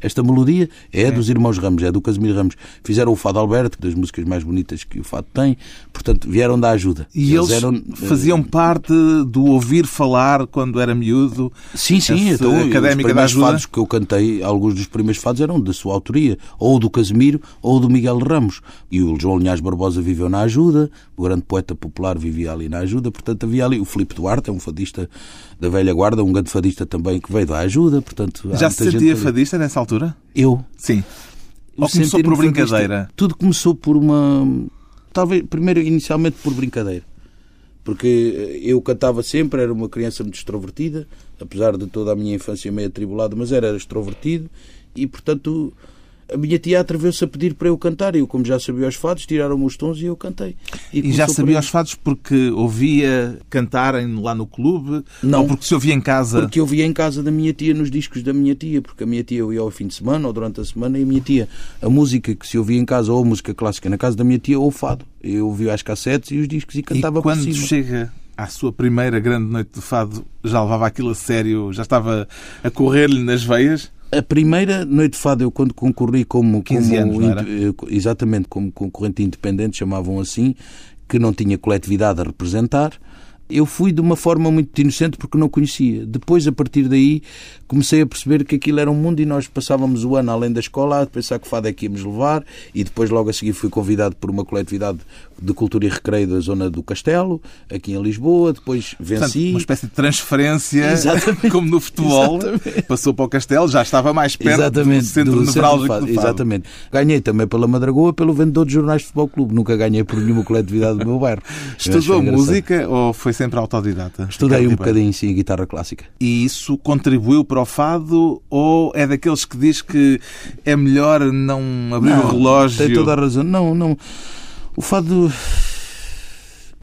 Esta 0.00 0.22
melodia 0.22 0.68
é 0.92 1.10
dos 1.10 1.30
irmãos 1.30 1.56
Ramos, 1.56 1.82
é 1.82 1.92
do 1.92 2.00
Casimiro 2.00 2.34
Ramos. 2.34 2.56
Fizeram 2.82 3.12
o 3.12 3.16
Fado 3.16 3.38
Alberto, 3.38 3.78
das 3.80 3.94
músicas 3.94 4.24
mais 4.24 4.42
bonitas 4.42 4.82
que 4.84 4.98
o 4.98 5.04
Fado 5.04 5.28
tem. 5.32 5.56
Portanto, 5.92 6.28
vieram 6.28 6.58
da 6.58 6.70
ajuda. 6.70 7.06
E 7.14 7.34
eles 7.34 7.50
eram, 7.50 7.80
faziam 7.94 8.42
parte 8.42 8.92
do 9.28 9.44
ouvir 9.46 9.86
falar 9.86 10.46
quando 10.46 10.80
era 10.80 10.94
miúdo. 10.94 11.52
Sim, 11.74 12.00
sim, 12.00 12.30
então, 12.30 12.50
académica 12.50 12.80
os 12.80 12.86
da 12.86 12.92
primeiros 12.92 13.32
ajuda. 13.32 13.46
fados 13.46 13.66
que 13.66 13.78
eu 13.78 13.86
cantei, 13.86 14.42
alguns 14.42 14.74
dos 14.74 14.86
primeiros 14.86 15.22
fados 15.22 15.40
eram 15.40 15.60
da 15.60 15.72
sua 15.72 15.94
autoria, 15.94 16.36
ou 16.58 16.78
do 16.78 16.90
Casimiro, 16.90 17.40
ou 17.62 17.78
do 17.78 17.88
Miguel 17.88 18.15
Ramos. 18.22 18.60
E 18.90 19.02
o 19.02 19.18
João 19.18 19.38
Linhares 19.38 19.60
Barbosa 19.60 20.00
viveu 20.00 20.28
na 20.28 20.40
ajuda, 20.40 20.90
o 21.16 21.22
grande 21.22 21.42
poeta 21.42 21.74
popular 21.74 22.18
vivia 22.18 22.52
ali 22.52 22.68
na 22.68 22.78
ajuda, 22.78 23.10
portanto 23.10 23.44
havia 23.44 23.64
ali 23.64 23.80
o 23.80 23.84
Filipe 23.84 24.14
Duarte, 24.14 24.50
é 24.50 24.52
um 24.52 24.60
fadista 24.60 25.08
da 25.60 25.68
velha 25.68 25.92
guarda, 25.92 26.22
um 26.22 26.32
grande 26.32 26.50
fadista 26.50 26.84
também 26.86 27.20
que 27.20 27.32
veio 27.32 27.46
da 27.46 27.58
ajuda, 27.58 28.02
portanto... 28.02 28.50
Já 28.54 28.70
se 28.70 28.84
gente 28.84 28.92
sentia 28.92 29.12
ali. 29.12 29.20
fadista 29.20 29.58
nessa 29.58 29.80
altura? 29.80 30.16
Eu. 30.34 30.64
Sim. 30.76 31.02
O 31.76 31.82
Ou 31.82 31.88
começou 31.88 32.22
por 32.22 32.36
sentir-me 32.36 32.36
fadista, 32.36 32.62
brincadeira? 32.62 33.10
Tudo 33.14 33.36
começou 33.36 33.74
por 33.74 33.96
uma. 33.96 34.66
Talvez, 35.12 35.44
primeiro, 35.48 35.80
inicialmente 35.80 36.36
por 36.42 36.54
brincadeira. 36.54 37.04
Porque 37.84 38.60
eu 38.62 38.80
cantava 38.80 39.22
sempre, 39.22 39.62
era 39.62 39.72
uma 39.72 39.88
criança 39.88 40.24
muito 40.24 40.34
extrovertida, 40.34 41.06
apesar 41.40 41.76
de 41.76 41.86
toda 41.86 42.12
a 42.12 42.16
minha 42.16 42.34
infância 42.34 42.72
meio 42.72 42.88
atribulada, 42.88 43.36
mas 43.36 43.52
era 43.52 43.76
extrovertido 43.76 44.50
e, 44.96 45.06
portanto, 45.06 45.72
a 46.32 46.36
minha 46.36 46.58
tia 46.58 46.80
atreveu-se 46.80 47.22
a 47.24 47.26
pedir 47.26 47.54
para 47.54 47.68
eu 47.68 47.78
cantar. 47.78 48.16
E 48.16 48.18
eu, 48.18 48.26
como 48.26 48.44
já 48.44 48.58
sabia 48.58 48.88
os 48.88 48.94
fados, 48.94 49.26
tiraram-me 49.26 49.64
os 49.64 49.76
tons 49.76 49.98
e 49.98 50.06
eu 50.06 50.16
cantei. 50.16 50.56
E 50.92 51.02
começou 51.02 51.16
já 51.16 51.28
sabia 51.28 51.58
os 51.58 51.68
fados 51.68 51.94
porque 51.94 52.50
ouvia 52.50 53.38
cantarem 53.48 54.20
lá 54.20 54.34
no 54.34 54.46
clube? 54.46 55.04
Não. 55.22 55.42
Ou 55.42 55.48
porque 55.48 55.64
se 55.64 55.74
ouvia 55.74 55.94
em 55.94 56.00
casa? 56.00 56.40
Porque 56.40 56.60
eu 56.60 56.66
via 56.66 56.84
em 56.84 56.92
casa 56.92 57.22
da 57.22 57.30
minha 57.30 57.52
tia, 57.52 57.74
nos 57.74 57.90
discos 57.90 58.22
da 58.22 58.32
minha 58.32 58.54
tia, 58.54 58.82
porque 58.82 59.04
a 59.04 59.06
minha 59.06 59.22
tia 59.22 59.38
eu 59.38 59.52
ia 59.52 59.60
ao 59.60 59.70
fim 59.70 59.86
de 59.86 59.94
semana 59.94 60.26
ou 60.26 60.32
durante 60.32 60.60
a 60.60 60.64
semana 60.64 60.98
e 60.98 61.02
a 61.02 61.06
minha 61.06 61.20
tia, 61.20 61.48
a 61.80 61.88
música 61.88 62.34
que 62.34 62.46
se 62.46 62.58
ouvia 62.58 62.78
em 62.78 62.84
casa, 62.84 63.12
ou 63.12 63.22
a 63.22 63.24
música 63.24 63.54
clássica 63.54 63.88
na 63.88 63.98
casa 63.98 64.16
da 64.16 64.24
minha 64.24 64.38
tia, 64.38 64.58
ou 64.58 64.66
o 64.66 64.70
fado. 64.70 65.04
Eu 65.22 65.46
ouvia 65.46 65.72
as 65.72 65.82
cassetes 65.82 66.30
e 66.30 66.38
os 66.38 66.48
discos 66.48 66.74
e 66.74 66.82
cantava 66.82 67.20
e 67.20 67.22
quando 67.22 67.44
por 67.44 67.52
cima. 67.52 67.66
chega 67.66 68.12
à 68.36 68.46
sua 68.46 68.72
primeira 68.72 69.18
grande 69.18 69.50
noite 69.50 69.70
de 69.74 69.80
fado, 69.80 70.24
já 70.44 70.62
levava 70.62 70.86
aquilo 70.86 71.10
a 71.10 71.14
sério? 71.14 71.72
Já 71.72 71.82
estava 71.82 72.28
a 72.62 72.70
correr-lhe 72.70 73.22
nas 73.22 73.42
veias? 73.42 73.90
A 74.12 74.22
primeira 74.22 74.84
noite 74.84 75.12
de 75.12 75.18
fado, 75.18 75.42
eu 75.42 75.50
quando 75.50 75.74
concorri 75.74 76.24
como, 76.24 76.62
15 76.62 76.96
como 76.96 77.20
anos, 77.20 77.44
eh, 77.48 77.72
exatamente 77.88 78.46
como 78.48 78.70
concorrente 78.70 79.22
independente, 79.22 79.78
chamavam 79.78 80.20
assim, 80.20 80.54
que 81.08 81.18
não 81.18 81.32
tinha 81.32 81.58
coletividade 81.58 82.20
a 82.20 82.24
representar, 82.24 82.92
eu 83.48 83.64
fui 83.64 83.92
de 83.92 84.00
uma 84.00 84.16
forma 84.16 84.50
muito 84.50 84.78
inocente 84.80 85.16
porque 85.16 85.38
não 85.38 85.48
conhecia. 85.48 86.04
Depois, 86.04 86.46
a 86.46 86.52
partir 86.52 86.88
daí, 86.88 87.22
comecei 87.66 88.02
a 88.02 88.06
perceber 88.06 88.44
que 88.44 88.56
aquilo 88.56 88.80
era 88.80 88.90
um 88.90 88.94
mundo 88.94 89.20
e 89.20 89.26
nós 89.26 89.46
passávamos 89.46 90.04
o 90.04 90.16
ano 90.16 90.32
além 90.32 90.52
da 90.52 90.60
escola 90.60 91.02
a 91.02 91.06
pensar 91.06 91.38
que 91.38 91.46
fado 91.46 91.68
é 91.68 91.72
que 91.72 91.86
íamos 91.86 92.04
levar 92.04 92.44
e 92.74 92.82
depois 92.82 93.10
logo 93.10 93.30
a 93.30 93.32
seguir 93.32 93.52
fui 93.52 93.70
convidado 93.70 94.16
por 94.16 94.30
uma 94.30 94.44
coletividade 94.44 94.98
de 95.40 95.52
cultura 95.52 95.86
e 95.86 95.88
recreio 95.88 96.26
da 96.26 96.40
zona 96.40 96.70
do 96.70 96.82
Castelo, 96.82 97.40
aqui 97.72 97.92
em 97.92 98.02
Lisboa, 98.02 98.52
depois 98.52 98.94
Portanto, 98.94 99.20
venci. 99.20 99.50
uma 99.50 99.58
espécie 99.58 99.86
de 99.86 99.92
transferência, 99.92 100.92
Exatamente. 100.92 101.48
como 101.50 101.68
no 101.68 101.80
futebol. 101.80 102.38
Exatamente. 102.38 102.82
Passou 102.82 103.14
para 103.14 103.24
o 103.24 103.28
Castelo, 103.28 103.68
já 103.68 103.82
estava 103.82 104.12
mais 104.12 104.36
perto 104.36 104.60
Exatamente, 104.60 105.02
do 105.02 105.06
centro 105.08 105.32
do 105.34 105.44
nevrálgico 105.44 105.86
fado. 105.88 106.06
do 106.06 106.14
fado. 106.14 106.26
Exatamente. 106.26 106.68
Ganhei 106.90 107.20
também 107.20 107.46
pela 107.46 107.66
Madragoa, 107.66 108.12
pelo 108.12 108.32
vendedor 108.32 108.66
de 108.66 108.72
jornais 108.72 109.02
de 109.02 109.06
futebol 109.08 109.28
clube. 109.28 109.54
Nunca 109.54 109.76
ganhei 109.76 110.04
por 110.04 110.18
nenhuma 110.18 110.42
coletividade 110.44 110.98
do 110.98 111.06
meu 111.06 111.18
bairro. 111.18 111.42
Estudou 111.78 112.22
música 112.22 112.88
ou 112.88 113.12
foi 113.12 113.32
sempre 113.32 113.58
autodidata? 113.58 114.26
Estudei 114.30 114.60
Ricardo 114.60 114.72
um 114.72 114.76
bocadinho, 114.76 115.12
sim, 115.12 115.34
guitarra 115.34 115.66
clássica. 115.66 116.04
E 116.20 116.44
isso 116.44 116.76
contribuiu 116.78 117.44
para 117.44 117.60
o 117.60 117.64
fado 117.66 118.42
ou 118.48 118.92
é 118.94 119.06
daqueles 119.06 119.44
que 119.44 119.56
diz 119.56 119.82
que 119.82 120.20
é 120.64 120.74
melhor 120.76 121.20
não 121.32 121.62
abrir 121.92 122.12
o 122.12 122.28
relógio? 122.28 122.78
Tem 122.86 122.94
toda 122.94 123.12
a 123.12 123.16
razão. 123.16 123.44
Não, 123.44 123.74
não. 123.74 123.96
O 124.76 124.82
fado. 124.82 125.32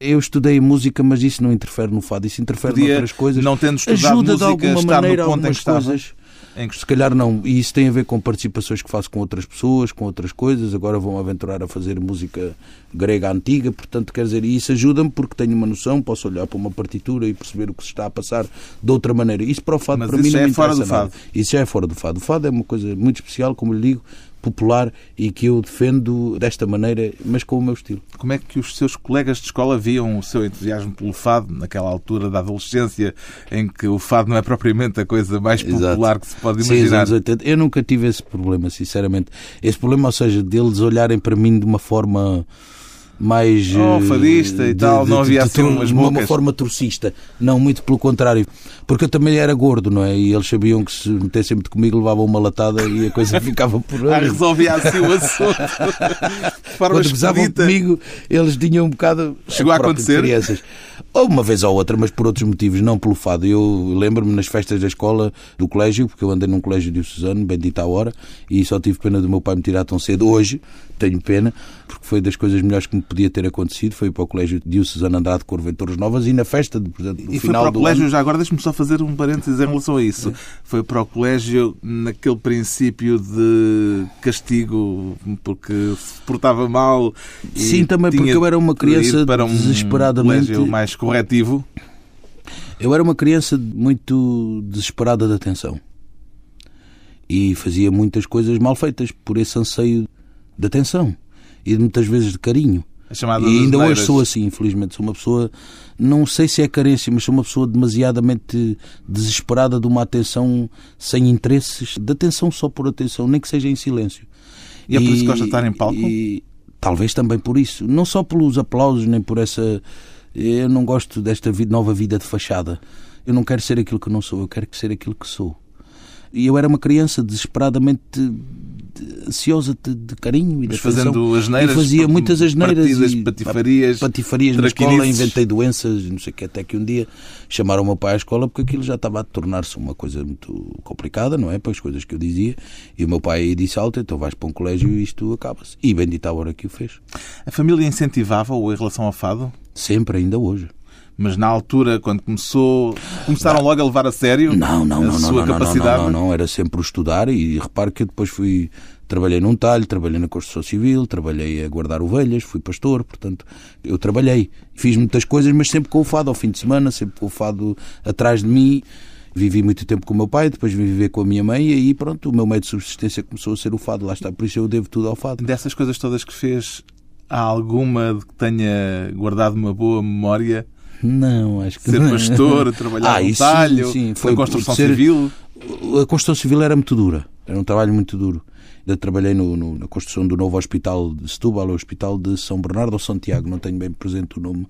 Eu 0.00 0.18
estudei 0.18 0.60
música, 0.60 1.02
mas 1.02 1.22
isso 1.22 1.42
não 1.42 1.52
interfere 1.52 1.92
no 1.92 2.00
fado. 2.00 2.26
Isso 2.26 2.42
interfere 2.42 2.74
Podia, 2.74 2.88
noutras 2.88 3.12
coisas. 3.12 3.42
não 3.44 3.56
tendo 3.56 3.78
estudado 3.78 4.06
Ajuda 4.06 4.24
de 4.24 4.30
música, 4.32 4.46
alguma 4.46 4.80
estar 4.80 4.96
no 4.96 5.02
maneira 5.02 5.22
em 5.22 5.24
algumas 5.24 5.60
coisas. 5.60 6.14
Em 6.56 6.68
que 6.68 6.78
Se 6.78 6.86
calhar 6.86 7.14
não. 7.14 7.40
E 7.44 7.58
isso 7.58 7.72
tem 7.74 7.88
a 7.88 7.90
ver 7.90 8.04
com 8.04 8.20
participações 8.20 8.80
que 8.82 8.88
faço 8.90 9.10
com 9.10 9.18
outras 9.20 9.44
pessoas, 9.44 9.90
com 9.92 10.04
outras 10.04 10.30
coisas. 10.30 10.72
Agora 10.74 10.98
vão 11.00 11.18
aventurar 11.18 11.62
a 11.62 11.68
fazer 11.68 11.98
música 11.98 12.54
grega 12.92 13.30
antiga, 13.32 13.72
portanto, 13.72 14.12
quer 14.12 14.24
dizer, 14.24 14.44
isso 14.44 14.70
ajuda-me 14.70 15.10
porque 15.10 15.34
tenho 15.34 15.56
uma 15.56 15.66
noção, 15.66 16.00
posso 16.02 16.28
olhar 16.28 16.46
para 16.46 16.56
uma 16.56 16.70
partitura 16.70 17.26
e 17.26 17.34
perceber 17.34 17.70
o 17.70 17.74
que 17.74 17.82
se 17.82 17.88
está 17.88 18.06
a 18.06 18.10
passar 18.10 18.46
de 18.82 18.90
outra 18.92 19.12
maneira. 19.14 19.42
Isso 19.42 19.62
para 19.62 19.74
o 19.74 19.78
fado, 19.80 20.00
Mas 20.00 20.10
para 20.10 20.18
mim, 20.18 20.30
não 20.30 20.40
é 20.40 20.46
me 20.46 20.52
fora 20.52 20.72
do 20.74 20.78
nada. 20.78 20.88
fado. 20.88 21.12
Isso 21.34 21.52
já 21.52 21.60
é 21.60 21.66
fora 21.66 21.86
do 21.88 21.94
fado. 21.94 22.18
O 22.18 22.22
fado 22.22 22.46
é 22.46 22.50
uma 22.50 22.64
coisa 22.64 22.94
muito 22.94 23.16
especial, 23.16 23.54
como 23.56 23.72
lhe 23.72 23.80
digo, 23.80 24.02
popular 24.44 24.92
e 25.16 25.30
que 25.30 25.46
eu 25.46 25.62
defendo 25.62 26.38
desta 26.38 26.66
maneira, 26.66 27.12
mas 27.24 27.42
com 27.42 27.58
o 27.58 27.62
meu 27.62 27.72
estilo. 27.72 28.02
Como 28.18 28.32
é 28.32 28.38
que 28.38 28.58
os 28.58 28.76
seus 28.76 28.94
colegas 28.94 29.38
de 29.38 29.44
escola 29.44 29.78
viam 29.78 30.18
o 30.18 30.22
seu 30.22 30.44
entusiasmo 30.44 30.92
pelo 30.92 31.14
fado 31.14 31.52
naquela 31.52 31.88
altura 31.88 32.28
da 32.28 32.40
adolescência 32.40 33.14
em 33.50 33.66
que 33.66 33.88
o 33.88 33.98
fado 33.98 34.28
não 34.28 34.36
é 34.36 34.42
propriamente 34.42 35.00
a 35.00 35.06
coisa 35.06 35.40
mais 35.40 35.62
popular 35.62 36.20
que 36.20 36.26
se 36.26 36.36
pode 36.36 36.62
Sim, 36.62 36.74
imaginar? 36.74 37.08
80. 37.08 37.44
Eu 37.44 37.56
nunca 37.56 37.82
tive 37.82 38.06
esse 38.06 38.22
problema, 38.22 38.68
sinceramente. 38.68 39.30
Esse 39.62 39.78
problema, 39.78 40.08
ou 40.08 40.12
seja, 40.12 40.42
deles 40.42 40.80
olharem 40.80 41.18
para 41.18 41.34
mim 41.34 41.58
de 41.58 41.64
uma 41.64 41.78
forma 41.78 42.46
mais. 43.18 43.74
Oh, 43.74 43.98
eh, 43.98 44.06
fadista 44.06 44.66
e 44.66 44.74
tal, 44.74 45.06
não 45.06 45.20
havia 45.20 45.42
assim 45.42 45.62
tor- 45.62 45.70
umas 45.70 45.88
de 45.88 45.94
uma 45.94 46.26
forma 46.26 46.52
torcista. 46.52 47.12
Não, 47.40 47.58
muito 47.60 47.82
pelo 47.82 47.98
contrário. 47.98 48.46
Porque 48.86 49.04
eu 49.04 49.08
também 49.08 49.36
era 49.38 49.54
gordo, 49.54 49.90
não 49.90 50.04
é? 50.04 50.14
E 50.16 50.34
eles 50.34 50.46
sabiam 50.46 50.84
que 50.84 50.92
se 50.92 51.08
metessem 51.08 51.54
muito 51.54 51.70
comigo 51.70 51.96
levavam 51.96 52.24
uma 52.24 52.38
latada 52.38 52.82
e 52.84 53.06
a 53.06 53.10
coisa 53.10 53.40
ficava 53.42 53.80
por 53.80 54.12
Ah, 54.12 54.16
aí. 54.18 54.24
resolvia 54.24 54.74
assim 54.74 54.98
o 54.98 55.12
assunto. 55.12 55.56
De 55.56 56.70
forma 56.76 56.96
Quando 56.96 57.06
expedita. 57.06 57.62
comigo, 57.62 57.98
eles 58.28 58.56
tinham 58.56 58.86
um 58.86 58.90
bocado. 58.90 59.36
Chegou 59.48 59.72
a 59.72 59.78
de 59.78 59.82
acontecer? 59.84 60.20
Crianças. 60.20 60.62
Ou 61.14 61.26
uma 61.28 61.44
vez 61.44 61.62
ou 61.62 61.72
outra, 61.74 61.96
mas 61.96 62.10
por 62.10 62.26
outros 62.26 62.46
motivos, 62.46 62.80
não 62.80 62.98
pelo 62.98 63.14
fado. 63.14 63.46
Eu 63.46 63.94
lembro-me 63.96 64.32
nas 64.34 64.46
festas 64.48 64.80
da 64.80 64.88
escola, 64.88 65.32
do 65.56 65.68
colégio, 65.68 66.08
porque 66.08 66.24
eu 66.24 66.30
andei 66.30 66.48
num 66.48 66.60
colégio 66.60 66.90
de 66.90 67.04
Suzano, 67.04 67.44
bendita 67.44 67.82
a 67.82 67.86
hora, 67.86 68.12
e 68.50 68.64
só 68.64 68.80
tive 68.80 68.98
pena 68.98 69.20
do 69.20 69.28
meu 69.28 69.40
pai 69.40 69.54
me 69.54 69.62
tirar 69.62 69.84
tão 69.84 69.96
cedo. 69.98 70.26
Hoje 70.28 70.60
tenho 70.98 71.20
pena, 71.20 71.52
porque 71.88 72.04
foi 72.06 72.20
das 72.20 72.34
coisas 72.36 72.60
melhores 72.62 72.86
que 72.86 72.96
me 72.96 73.02
podia 73.02 73.30
ter 73.30 73.46
acontecido. 73.46 73.94
Foi 73.94 74.10
para 74.10 74.22
o 74.24 74.26
colégio 74.26 74.60
de 74.64 74.84
Suzano 74.84 75.16
Andrade 75.18 75.44
Corvo 75.44 75.68
em 75.70 75.72
Torres 75.74 75.96
Novas 75.96 76.26
e 76.26 76.32
na 76.32 76.44
festa, 76.44 76.80
de, 76.80 76.88
portanto, 76.90 77.20
no 77.20 77.32
E 77.32 77.38
foi 77.38 77.48
final 77.48 77.62
para 77.62 77.70
o 77.70 77.74
colégio, 77.74 78.02
ano. 78.02 78.10
já 78.10 78.18
agora 78.18 78.36
deixe-me 78.38 78.60
só 78.60 78.72
fazer 78.72 79.00
um 79.00 79.14
parênteses 79.14 79.60
em 79.60 79.66
relação 79.66 79.96
a 79.96 80.02
isso. 80.02 80.32
Foi 80.64 80.82
para 80.82 81.00
o 81.02 81.06
colégio 81.06 81.76
naquele 81.80 82.36
princípio 82.36 83.18
de 83.20 84.04
castigo 84.20 85.16
porque 85.44 85.72
se 85.96 86.20
portava 86.26 86.68
mal. 86.68 87.14
Sim, 87.54 87.84
também 87.84 88.10
porque 88.10 88.30
eu 88.30 88.44
era 88.44 88.58
uma 88.58 88.74
criança 88.74 89.22
um 89.44 89.46
desesperadamente- 89.46 90.52
mais 90.64 90.96
corretivo. 91.04 91.64
Eu 92.78 92.92
era 92.94 93.02
uma 93.02 93.14
criança 93.14 93.56
muito 93.56 94.62
desesperada 94.66 95.26
de 95.26 95.34
atenção. 95.34 95.80
E 97.28 97.54
fazia 97.54 97.90
muitas 97.90 98.26
coisas 98.26 98.58
mal 98.58 98.74
feitas 98.74 99.10
por 99.10 99.38
esse 99.38 99.58
anseio 99.58 100.08
de 100.58 100.66
atenção 100.66 101.16
e 101.64 101.76
muitas 101.78 102.06
vezes 102.06 102.32
de 102.32 102.38
carinho. 102.38 102.84
E 103.48 103.60
ainda 103.60 103.78
hoje 103.78 104.04
sou 104.04 104.20
assim, 104.20 104.44
infelizmente. 104.44 104.94
Sou 104.94 105.04
uma 105.04 105.12
pessoa, 105.12 105.50
não 105.98 106.26
sei 106.26 106.48
se 106.48 106.62
é 106.62 106.68
carência, 106.68 107.12
mas 107.12 107.22
sou 107.22 107.32
uma 107.32 107.44
pessoa 107.44 107.66
demasiadamente 107.66 108.76
desesperada 109.08 109.78
de 109.78 109.86
uma 109.86 110.02
atenção 110.02 110.68
sem 110.98 111.28
interesses, 111.30 111.96
de 111.98 112.12
atenção 112.12 112.50
só 112.50 112.68
por 112.68 112.88
atenção, 112.88 113.28
nem 113.28 113.40
que 113.40 113.48
seja 113.48 113.68
em 113.68 113.76
silêncio. 113.76 114.26
E 114.88 114.96
é 114.96 115.00
por 115.00 115.08
isso 115.08 115.20
que 115.20 115.26
gosta 115.26 115.44
de 115.44 115.48
estar 115.48 115.66
em 115.66 115.72
palco? 115.72 115.94
e 115.94 116.42
talvez 116.80 117.14
também 117.14 117.38
por 117.38 117.56
isso. 117.56 117.86
Não 117.86 118.04
só 118.04 118.22
pelos 118.22 118.58
aplausos, 118.58 119.06
nem 119.06 119.22
por 119.22 119.38
essa. 119.38 119.82
Eu 120.34 120.68
não 120.68 120.84
gosto 120.84 121.22
desta 121.22 121.52
vida- 121.52 121.70
nova 121.70 121.94
vida 121.94 122.18
de 122.18 122.24
fachada. 122.24 122.80
Eu 123.26 123.32
não 123.32 123.44
quero 123.44 123.62
ser 123.62 123.78
aquilo 123.78 124.00
que 124.00 124.10
não 124.10 124.20
sou, 124.20 124.40
eu 124.40 124.48
quero 124.48 124.66
ser 124.72 124.90
aquilo 124.90 125.14
que 125.14 125.26
sou. 125.26 125.56
E 126.32 126.46
eu 126.46 126.58
era 126.58 126.66
uma 126.66 126.78
criança 126.78 127.22
desesperadamente 127.22 128.02
de- 128.10 128.32
ansiosa 129.26 129.76
de, 129.82 129.94
de 129.94 130.16
carinho 130.16 130.62
e 130.62 130.66
de 130.66 130.76
atenção. 130.76 130.92
fazendo 130.92 131.34
asneiras, 131.34 131.72
E 131.72 131.74
fazia 131.74 132.08
muitas 132.08 132.40
asneiras 132.42 132.76
partidas, 132.76 133.12
e 133.12 133.22
patifarias, 133.22 133.98
patifarias 133.98 134.56
na 134.56 134.66
escola, 134.66 135.06
inventei 135.06 135.46
doenças, 135.46 136.04
não 136.04 136.18
sei 136.18 136.32
o 136.32 136.34
que, 136.36 136.44
até 136.44 136.62
que 136.62 136.76
um 136.76 136.84
dia 136.84 137.06
chamaram 137.48 137.82
o 137.82 137.86
meu 137.86 137.96
pai 137.96 138.14
à 138.14 138.16
escola 138.16 138.48
porque 138.48 138.62
aquilo 138.62 138.82
já 138.82 138.94
estava 138.94 139.20
a 139.20 139.24
tornar-se 139.24 139.76
uma 139.76 139.94
coisa 139.94 140.24
muito 140.24 140.52
complicada, 140.82 141.36
não 141.38 141.50
é? 141.50 141.58
Para 141.58 141.72
as 141.72 141.80
coisas 141.80 142.04
que 142.04 142.14
eu 142.14 142.18
dizia. 142.18 142.56
E 142.96 143.04
o 143.04 143.08
meu 143.08 143.20
pai 143.20 143.54
disse 143.54 143.78
alto, 143.78 144.00
então 144.00 144.18
vais 144.18 144.34
para 144.34 144.48
um 144.48 144.52
colégio 144.52 144.88
e 144.88 145.02
isto 145.02 145.32
acaba-se. 145.32 145.76
E 145.82 145.92
bendita 145.94 146.28
a 146.28 146.32
hora 146.32 146.52
que 146.54 146.66
o 146.66 146.70
fez. 146.70 147.00
A 147.46 147.50
família 147.50 147.86
incentivava-o 147.86 148.72
em 148.72 148.76
relação 148.76 149.04
ao 149.04 149.12
fado? 149.12 149.52
Sempre, 149.74 150.18
ainda 150.18 150.38
hoje. 150.38 150.68
Mas 151.16 151.36
na 151.36 151.46
altura, 151.46 152.00
quando 152.00 152.22
começou, 152.22 152.94
começaram 153.24 153.62
logo 153.62 153.80
a 153.80 153.84
levar 153.84 154.06
a 154.06 154.10
sério 154.10 154.56
Não, 154.56 154.84
não, 154.84 154.96
a 154.96 155.04
não, 155.04 155.12
sua 155.12 155.20
não, 155.20 155.32
não, 155.32 155.46
não, 155.46 155.58
capacidade? 155.58 156.02
não, 156.02 156.10
não, 156.10 156.32
era 156.32 156.46
sempre 156.46 156.80
o 156.80 156.82
estudar 156.82 157.28
e 157.28 157.58
repare 157.58 157.92
que 157.92 158.02
eu 158.02 158.06
depois 158.06 158.30
fui, 158.30 158.68
trabalhei 159.06 159.40
num 159.40 159.54
talho, 159.54 159.86
trabalhei 159.86 160.18
na 160.18 160.26
construção 160.26 160.62
civil, 160.62 161.06
trabalhei 161.06 161.64
a 161.64 161.68
guardar 161.68 162.02
ovelhas, 162.02 162.42
fui 162.42 162.60
pastor, 162.60 163.04
portanto, 163.04 163.44
eu 163.84 163.96
trabalhei, 163.96 164.50
fiz 164.74 164.96
muitas 164.96 165.24
coisas, 165.24 165.52
mas 165.52 165.70
sempre 165.70 165.88
com 165.88 166.00
o 166.00 166.04
fado 166.04 166.30
ao 166.30 166.34
fim 166.34 166.50
de 166.50 166.58
semana, 166.58 166.90
sempre 166.90 167.20
com 167.20 167.26
o 167.26 167.30
fado 167.30 167.76
atrás 168.04 168.42
de 168.42 168.48
mim. 168.48 168.82
Vivi 169.36 169.64
muito 169.64 169.84
tempo 169.84 170.06
com 170.06 170.14
o 170.14 170.16
meu 170.16 170.28
pai, 170.28 170.48
depois 170.48 170.72
vim 170.72 170.84
viver 170.84 171.08
com 171.08 171.20
a 171.20 171.24
minha 171.24 171.42
mãe 171.42 171.68
e 171.68 171.72
aí 171.72 171.92
pronto, 171.92 172.30
o 172.30 172.32
meu 172.32 172.46
meio 172.46 172.60
de 172.60 172.68
subsistência 172.68 173.20
começou 173.20 173.54
a 173.54 173.56
ser 173.56 173.74
o 173.74 173.78
fado, 173.78 174.06
lá 174.06 174.12
está, 174.12 174.30
por 174.30 174.44
isso 174.44 174.60
eu 174.60 174.68
devo 174.68 174.88
tudo 174.88 175.08
ao 175.08 175.16
fado. 175.16 175.44
Dessas 175.44 175.74
coisas 175.74 175.98
todas 175.98 176.22
que 176.22 176.32
fez, 176.32 176.84
há 177.28 177.40
alguma 177.40 178.14
de 178.14 178.24
que 178.24 178.34
tenha 178.34 179.10
guardado 179.12 179.54
uma 179.54 179.74
boa 179.74 180.00
memória? 180.00 180.64
Não, 181.06 181.60
acho 181.60 181.78
que 181.80 181.90
Ser 181.90 182.00
não. 182.00 182.10
pastor, 182.10 182.72
trabalhar 182.72 183.16
Ah, 183.16 183.22
no 183.22 183.36
talho, 183.36 183.92
sim, 183.92 184.08
na 184.10 184.14
foi 184.14 184.34
construção 184.34 184.74
ser- 184.74 184.88
civil? 184.88 185.30
A 186.02 186.06
construção 186.06 186.34
civil 186.34 186.62
era 186.62 186.74
muito 186.74 186.96
dura, 186.96 187.26
era 187.46 187.58
um 187.58 187.62
trabalho 187.64 187.92
muito 187.92 188.16
duro. 188.16 188.42
Ainda 188.86 188.98
trabalhei 188.98 189.32
no- 189.32 189.56
no- 189.56 189.78
na 189.78 189.88
construção 189.88 190.26
do 190.26 190.36
novo 190.36 190.58
hospital 190.58 191.14
de 191.14 191.26
Setúbal, 191.30 191.68
o 191.68 191.72
hospital 191.72 192.18
de 192.18 192.36
São 192.36 192.60
Bernardo 192.60 192.92
ou 192.92 192.98
Santiago, 192.98 193.48
não 193.48 193.58
tenho 193.58 193.78
bem 193.78 193.90
presente 193.90 194.38
o 194.38 194.42
nome. 194.42 194.66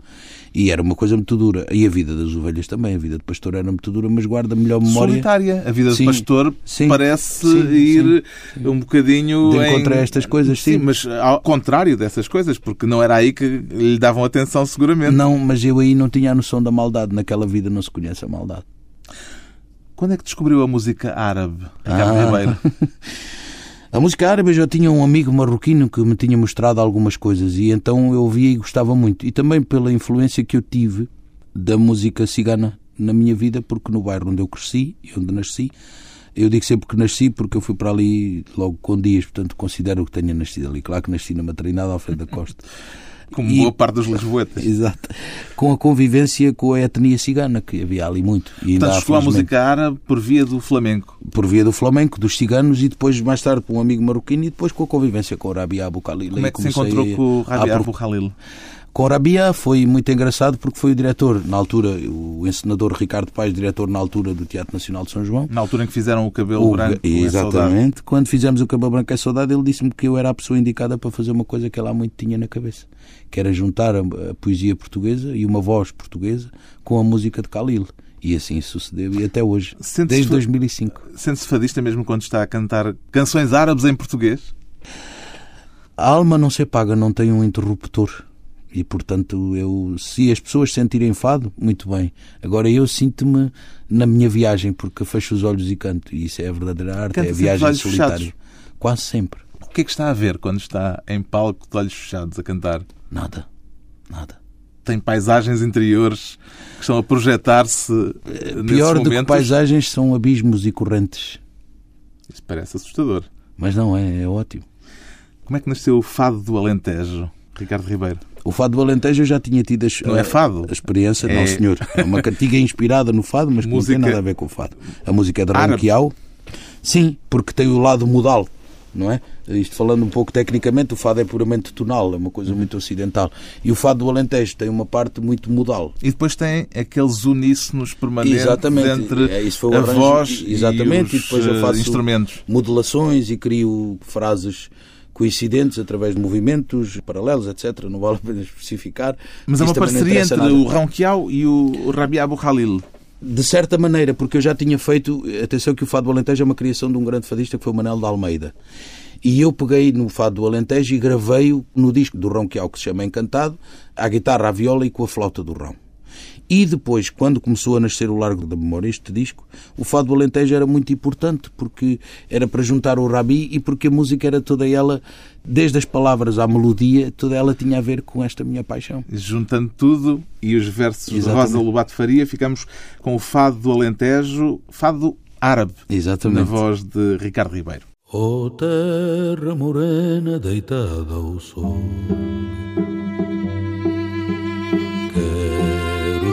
E 0.54 0.70
era 0.70 0.80
uma 0.80 0.94
coisa 0.94 1.16
muito 1.16 1.36
dura. 1.36 1.66
E 1.72 1.84
a 1.84 1.90
vida 1.90 2.14
das 2.14 2.32
ovelhas 2.36 2.68
também, 2.68 2.94
a 2.94 2.98
vida 2.98 3.18
de 3.18 3.24
pastor 3.24 3.54
era 3.54 3.64
muito 3.64 3.90
dura, 3.90 4.08
mas 4.08 4.24
guarda 4.24 4.54
melhor 4.54 4.80
memória. 4.80 5.10
Solitária. 5.14 5.64
A 5.66 5.72
vida 5.72 5.90
Sim, 5.90 5.96
de 5.96 6.04
pastor 6.04 6.54
sim, 6.64 6.86
parece 6.86 7.44
sim, 7.44 7.72
ir 7.72 8.24
um 8.64 8.78
bocadinho 8.78 9.50
De 9.50 9.56
em- 9.58 9.68
encontro 9.72 9.94
a 9.94 9.96
estas 9.96 10.24
coisas, 10.26 10.62
sim. 10.62 10.78
mas 10.78 11.04
ao 11.06 11.40
contrário 11.40 11.96
dessas 11.96 12.28
coisas, 12.28 12.56
porque 12.56 12.86
não 12.86 13.02
era 13.02 13.16
aí 13.16 13.32
que 13.32 13.44
lhe 13.44 13.98
davam 13.98 14.22
atenção 14.24 14.64
seguramente. 14.64 15.16
Não, 15.16 15.36
mas 15.38 15.64
eu 15.64 15.80
aí 15.80 15.92
não 15.92 16.08
tinha 16.08 16.30
a 16.30 16.34
noção 16.36 16.62
da 16.62 16.70
maldade. 16.70 17.12
Naquela 17.12 17.48
vida 17.48 17.68
não 17.68 17.82
se 17.82 17.90
conhece 17.90 18.24
a 18.24 18.28
maldade. 18.28 18.62
Quando 19.96 20.14
é 20.14 20.16
que 20.16 20.22
descobriu 20.24 20.62
a 20.62 20.68
música 20.68 21.14
árabe, 21.18 21.64
Ricardo 21.84 22.16
Ah. 22.16 22.24
Ribeiro? 22.26 22.56
A 23.94 24.00
música 24.00 24.28
árabe 24.28 24.50
eu 24.50 24.54
já 24.54 24.66
tinha 24.66 24.90
um 24.90 25.04
amigo 25.04 25.32
marroquino 25.32 25.88
que 25.88 26.00
me 26.00 26.16
tinha 26.16 26.36
mostrado 26.36 26.80
algumas 26.80 27.16
coisas 27.16 27.54
e 27.54 27.70
então 27.70 28.12
eu 28.12 28.24
ouvia 28.24 28.50
e 28.50 28.56
gostava 28.56 28.92
muito. 28.92 29.24
E 29.24 29.30
também 29.30 29.62
pela 29.62 29.92
influência 29.92 30.42
que 30.42 30.56
eu 30.56 30.62
tive 30.62 31.08
da 31.54 31.78
música 31.78 32.26
cigana 32.26 32.76
na 32.98 33.12
minha 33.12 33.36
vida, 33.36 33.62
porque 33.62 33.92
no 33.92 34.02
bairro 34.02 34.30
onde 34.30 34.42
eu 34.42 34.48
cresci 34.48 34.96
e 35.00 35.16
onde 35.16 35.32
nasci, 35.32 35.70
eu 36.34 36.48
digo 36.48 36.64
sempre 36.64 36.88
que 36.88 36.96
nasci 36.96 37.30
porque 37.30 37.56
eu 37.56 37.60
fui 37.60 37.76
para 37.76 37.90
ali 37.90 38.44
logo 38.56 38.76
com 38.82 39.00
dias, 39.00 39.26
portanto 39.26 39.54
considero 39.54 40.04
que 40.04 40.10
tenha 40.10 40.34
nascido 40.34 40.70
ali. 40.70 40.82
Claro 40.82 41.04
que 41.04 41.12
nasci 41.12 41.32
na 41.32 41.44
maternidade 41.44 41.92
Alfredo 41.92 42.26
da 42.26 42.32
Costa. 42.34 42.64
Como 43.34 43.50
E- 43.50 43.58
boa 43.58 43.72
parte 43.72 43.94
dos 43.96 44.06
lisboetas. 44.06 44.62
Exato. 44.64 45.08
Com 45.56 45.72
a 45.72 45.78
convivência 45.78 46.52
com 46.52 46.72
a 46.74 46.80
etnia 46.80 47.18
cigana, 47.18 47.60
que 47.60 47.82
havia 47.82 48.06
ali 48.06 48.22
muito. 48.22 48.52
E 48.62 48.78
Portanto, 48.78 49.00
chegou 49.00 49.16
felizmente, 49.16 49.24
música 49.26 49.62
árabe 49.62 49.98
por 50.06 50.20
via 50.20 50.44
do 50.44 50.60
flamenco. 50.60 51.18
por 51.32 51.46
via 51.46 51.64
do 51.64 51.72
flamenco, 51.72 52.18
dos 52.20 52.36
ciganos 52.36 52.82
e 52.82 52.88
depois 52.88 53.20
mais 53.20 53.40
tarde 53.42 53.62
com 53.66 53.74
um 53.74 53.80
amigo 53.80 54.02
marroquino 54.02 54.44
e 54.44 54.50
depois 54.50 54.72
com 54.72 54.84
a 54.84 54.86
convivência 54.86 55.36
com 55.36 55.48
o 55.48 55.52
Rabia 55.52 55.86
Abu 55.86 56.00
Khalil. 56.00 56.30
Como 56.32 56.46
é 56.46 56.50
que 56.50 56.62
se 56.62 56.68
encontrou 56.68 57.04
a- 57.12 57.16
com 57.16 57.22
o 57.40 57.44
a 57.48 57.56
Rabi 57.56 57.70
Abu 57.70 57.92
Khalil? 57.92 58.32
Com 58.94 59.08
Rabia 59.08 59.52
foi 59.52 59.84
muito 59.86 60.12
engraçado 60.12 60.56
porque 60.56 60.78
foi 60.78 60.92
o 60.92 60.94
diretor, 60.94 61.44
na 61.44 61.56
altura, 61.56 61.88
o 62.08 62.46
encenador 62.46 62.92
Ricardo 62.92 63.32
Paes, 63.32 63.52
diretor 63.52 63.88
na 63.88 63.98
altura 63.98 64.32
do 64.32 64.46
Teatro 64.46 64.72
Nacional 64.72 65.04
de 65.04 65.10
São 65.10 65.24
João. 65.24 65.48
Na 65.50 65.60
altura 65.60 65.82
em 65.82 65.86
que 65.88 65.92
fizeram 65.92 66.24
o 66.24 66.30
cabelo 66.30 66.68
O- 66.68 66.72
branco. 66.76 67.00
é 67.02 67.08
exatamente. 67.08 68.04
Quando 68.04 68.28
fizemos 68.28 68.60
o 68.60 68.68
Cabelo 68.68 68.92
Branco 68.92 69.12
é 69.12 69.16
Saudade, 69.16 69.52
ele 69.52 69.64
disse-me 69.64 69.90
que 69.90 70.06
eu 70.06 70.16
era 70.16 70.28
a 70.30 70.34
pessoa 70.34 70.56
indicada 70.56 70.96
para 70.96 71.10
fazer 71.10 71.32
uma 71.32 71.44
coisa 71.44 71.68
que 71.68 71.80
ele 71.80 71.88
há 71.88 71.92
muito 71.92 72.12
tinha 72.16 72.38
na 72.38 72.46
cabeça, 72.46 72.86
que 73.32 73.40
era 73.40 73.52
juntar 73.52 73.96
a, 73.96 73.98
a 73.98 74.34
poesia 74.40 74.76
portuguesa 74.76 75.36
e 75.36 75.44
uma 75.44 75.60
voz 75.60 75.90
portuguesa 75.90 76.48
com 76.84 76.96
a 76.96 77.02
música 77.02 77.42
de 77.42 77.48
Khalil. 77.48 77.88
E 78.22 78.36
assim 78.36 78.60
sucedeu 78.60 79.12
e 79.20 79.24
até 79.24 79.42
hoje, 79.42 79.74
Sente-se 79.80 80.04
desde 80.06 80.28
fa- 80.28 80.34
2005. 80.34 81.02
Sente-se 81.16 81.48
fadista 81.48 81.82
mesmo 81.82 82.04
quando 82.04 82.22
está 82.22 82.44
a 82.44 82.46
cantar 82.46 82.94
canções 83.10 83.52
árabes 83.52 83.84
em 83.84 83.94
português? 83.94 84.54
A 85.96 86.08
alma 86.10 86.38
não 86.38 86.48
se 86.48 86.62
apaga, 86.62 86.94
não 86.94 87.12
tem 87.12 87.32
um 87.32 87.42
interruptor. 87.42 88.22
E, 88.74 88.82
portanto, 88.82 89.54
eu, 89.54 89.94
se 89.96 90.32
as 90.32 90.40
pessoas 90.40 90.72
sentirem 90.72 91.14
fado, 91.14 91.52
muito 91.56 91.88
bem. 91.88 92.12
Agora, 92.42 92.68
eu 92.68 92.88
sinto-me 92.88 93.52
na 93.88 94.04
minha 94.04 94.28
viagem, 94.28 94.72
porque 94.72 95.04
fecho 95.04 95.36
os 95.36 95.44
olhos 95.44 95.70
e 95.70 95.76
canto. 95.76 96.12
E 96.12 96.24
isso 96.24 96.42
é 96.42 96.48
a 96.48 96.52
verdadeira 96.52 96.96
arte, 96.96 97.14
Canta 97.14 97.28
é 97.28 97.30
a 97.30 97.34
viagem 97.34 97.74
solitária. 97.74 98.16
Fechados. 98.16 98.34
Quase 98.76 99.02
sempre. 99.02 99.40
O 99.62 99.68
que 99.68 99.82
é 99.82 99.84
que 99.84 99.90
está 99.90 100.10
a 100.10 100.12
ver 100.12 100.38
quando 100.38 100.58
está 100.58 101.00
em 101.06 101.22
palco 101.22 101.68
de 101.70 101.76
olhos 101.76 101.92
fechados 101.92 102.36
a 102.36 102.42
cantar? 102.42 102.82
Nada. 103.08 103.46
Nada. 104.10 104.40
Tem 104.82 104.98
paisagens 104.98 105.62
interiores 105.62 106.36
que 106.74 106.80
estão 106.80 106.98
a 106.98 107.02
projetar-se 107.02 107.92
eh, 108.26 108.60
Pior 108.66 108.98
do 108.98 109.08
que 109.08 109.22
paisagens 109.22 109.88
são 109.88 110.16
abismos 110.16 110.66
e 110.66 110.72
correntes. 110.72 111.38
Isso 112.28 112.42
parece 112.42 112.76
assustador. 112.76 113.22
Mas 113.56 113.76
não, 113.76 113.96
é, 113.96 114.22
é 114.22 114.28
ótimo. 114.28 114.64
Como 115.44 115.56
é 115.56 115.60
que 115.60 115.68
nasceu 115.68 115.96
o 115.96 116.02
Fado 116.02 116.40
do 116.40 116.58
Alentejo, 116.58 117.30
Ricardo 117.56 117.86
Ribeiro? 117.86 118.18
O 118.44 118.52
fado 118.52 118.76
do 118.76 118.82
Alentejo 118.82 119.22
eu 119.22 119.26
já 119.26 119.40
tinha 119.40 119.62
tido 119.62 119.86
a, 119.86 120.06
não 120.06 120.16
é 120.16 120.22
fado. 120.22 120.66
a 120.68 120.72
experiência, 120.72 121.26
é... 121.26 121.34
não 121.34 121.46
senhor. 121.46 121.78
É 121.96 122.04
uma 122.04 122.20
cantiga 122.22 122.58
inspirada 122.58 123.10
no 123.10 123.22
fado, 123.22 123.50
mas 123.50 123.64
música... 123.64 123.94
não 123.94 124.02
tem 124.02 124.10
nada 124.10 124.18
a 124.18 124.22
ver 124.22 124.34
com 124.34 124.44
o 124.44 124.48
fado. 124.48 124.76
A 125.06 125.12
música 125.12 125.42
é 125.42 125.44
de 125.46 125.52
Ronquial. 125.52 126.12
Sim, 126.82 127.16
porque 127.30 127.54
tem 127.54 127.66
o 127.66 127.78
lado 127.78 128.06
modal, 128.06 128.46
não 128.94 129.10
é? 129.10 129.18
Isto 129.48 129.74
falando 129.74 130.04
um 130.04 130.08
pouco 130.08 130.30
tecnicamente, 130.30 130.92
o 130.92 130.96
fado 130.96 131.20
é 131.20 131.24
puramente 131.24 131.72
tonal, 131.72 132.12
é 132.12 132.16
uma 132.16 132.30
coisa 132.30 132.54
muito 132.54 132.76
ocidental. 132.76 133.30
E 133.64 133.72
o 133.72 133.74
fado 133.74 134.00
do 134.00 134.10
Alentejo 134.10 134.56
tem 134.56 134.68
uma 134.68 134.84
parte 134.84 135.20
muito 135.20 135.50
modal. 135.50 135.94
E 136.02 136.10
depois 136.10 136.36
tem 136.36 136.66
aqueles 136.74 137.24
uníssonos 137.24 137.94
permanentes 137.94 138.42
exatamente. 138.42 138.88
entre 138.88 139.30
é, 139.30 139.42
isso 139.42 139.58
foi 139.58 139.74
a 139.74 139.78
arranjo, 139.78 139.98
voz 139.98 140.44
exatamente, 140.46 141.16
e, 141.16 141.18
os, 141.18 141.22
e 141.22 141.24
depois 141.24 141.46
eu 141.46 141.60
faço 141.60 141.80
instrumentos. 141.80 142.44
modulações 142.46 143.30
e 143.30 143.36
crio 143.36 143.98
frases 144.02 144.70
coincidentes 145.14 145.78
através 145.78 146.14
de 146.14 146.20
movimentos 146.20 147.00
paralelos, 147.06 147.46
etc. 147.46 147.84
Não 147.84 148.00
vale 148.00 148.16
a 148.16 148.26
pena 148.26 148.42
especificar. 148.42 149.16
Mas 149.46 149.60
é 149.60 149.64
uma 149.64 149.72
parceria 149.72 150.20
entre 150.20 150.36
nada. 150.36 150.52
o 150.52 150.64
Ronquial 150.64 151.30
e 151.30 151.46
o 151.46 151.90
Rabia 151.90 152.24
Abu 152.24 152.34
Khalil. 152.34 152.82
De 153.22 153.42
certa 153.42 153.78
maneira, 153.78 154.12
porque 154.12 154.36
eu 154.36 154.40
já 154.40 154.54
tinha 154.54 154.78
feito. 154.78 155.22
Atenção, 155.42 155.74
que 155.74 155.84
o 155.84 155.86
Fado 155.86 156.06
do 156.06 156.10
Alentejo 156.10 156.42
é 156.42 156.44
uma 156.44 156.54
criação 156.54 156.92
de 156.92 156.98
um 156.98 157.04
grande 157.04 157.26
fadista 157.26 157.56
que 157.56 157.64
foi 157.64 157.72
o 157.72 157.76
Manel 157.76 157.96
de 157.96 158.04
Almeida. 158.04 158.54
E 159.24 159.40
eu 159.40 159.50
peguei 159.50 159.90
no 159.92 160.10
Fado 160.10 160.34
do 160.34 160.46
Alentejo 160.46 160.94
e 160.94 160.98
gravei-o 160.98 161.64
no 161.74 161.90
disco 161.90 162.18
do 162.18 162.28
Ronquial, 162.28 162.68
que 162.68 162.78
se 162.78 162.84
chama 162.84 163.04
Encantado, 163.04 163.58
à 163.96 164.06
guitarra, 164.06 164.48
à 164.48 164.52
viola 164.52 164.84
e 164.84 164.90
com 164.90 165.04
a 165.04 165.08
flauta 165.08 165.42
do 165.42 165.54
Rão. 165.54 165.83
E 166.54 166.64
depois, 166.64 167.10
quando 167.10 167.40
começou 167.40 167.76
a 167.76 167.80
nascer 167.80 168.08
o 168.08 168.16
Largo 168.16 168.46
da 168.46 168.54
Memória, 168.54 168.88
este 168.88 169.10
disco, 169.10 169.44
o 169.76 169.82
Fado 169.82 170.06
do 170.06 170.14
Alentejo 170.14 170.54
era 170.54 170.64
muito 170.64 170.92
importante, 170.92 171.50
porque 171.56 171.98
era 172.30 172.46
para 172.46 172.62
juntar 172.62 172.96
o 172.96 173.08
Rabi 173.08 173.48
e 173.50 173.58
porque 173.58 173.88
a 173.88 173.90
música 173.90 174.24
era 174.24 174.40
toda 174.40 174.68
ela, 174.68 175.02
desde 175.44 175.78
as 175.78 175.84
palavras 175.84 176.38
à 176.38 176.46
melodia, 176.46 177.10
toda 177.10 177.34
ela 177.34 177.56
tinha 177.56 177.78
a 177.78 177.80
ver 177.80 178.02
com 178.02 178.22
esta 178.22 178.44
minha 178.44 178.62
paixão. 178.62 179.04
Juntando 179.10 179.68
tudo 179.76 180.22
e 180.40 180.54
os 180.54 180.68
versos 180.68 181.08
Exatamente. 181.12 181.48
de 181.48 181.54
Rosa 181.54 181.64
Lobato 181.64 181.92
Faria, 181.92 182.24
ficamos 182.24 182.66
com 183.00 183.16
o 183.16 183.18
Fado 183.18 183.56
do 183.56 183.72
Alentejo, 183.72 184.60
Fado 184.68 185.16
árabe, 185.40 185.74
Exatamente. 185.90 186.38
na 186.38 186.44
voz 186.44 186.84
de 186.84 187.16
Ricardo 187.16 187.56
Ribeiro. 187.56 187.82
Oh 188.12 188.48
terra 188.50 189.56
morena 189.56 190.38
deitada 190.38 191.14
ao 191.14 191.40
sol 191.40 191.82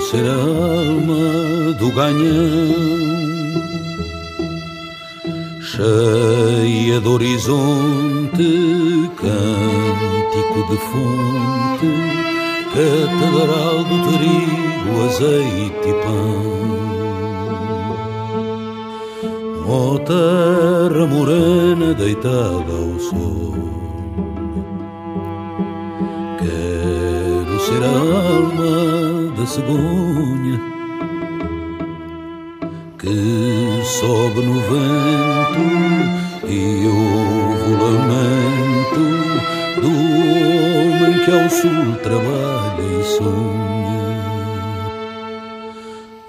ser 0.10 0.26
alma 0.28 1.74
do 1.74 1.92
ganhão, 1.92 2.74
cheia 5.62 7.00
de 7.00 7.08
horizonte, 7.08 9.12
cântico 9.18 10.64
de 10.70 10.78
fonte, 10.90 11.92
catedral 12.74 13.78
do 13.84 13.98
trigo, 14.08 14.92
azeite 15.06 15.90
e 15.90 15.92
pão. 16.04 16.52
Oh, 19.74 19.98
terra 20.00 21.06
morena 21.06 21.94
deitada 21.94 22.74
ao 22.74 23.00
sol, 23.00 23.71
ser 27.72 27.84
a 27.84 27.88
alma 27.88 29.32
da 29.38 29.46
cegonha 29.46 30.60
que 33.00 33.18
sobe 33.86 34.42
no 34.42 34.60
vento 34.70 35.66
e 36.48 36.86
ouve 36.88 37.70
o 37.72 37.76
lamento 37.82 39.04
do 39.82 39.92
homem 40.32 41.14
que 41.24 41.32
ao 41.32 41.48
sul 41.50 41.88
trabalha 42.04 42.84
e 42.84 43.04
sonha. 43.18 44.02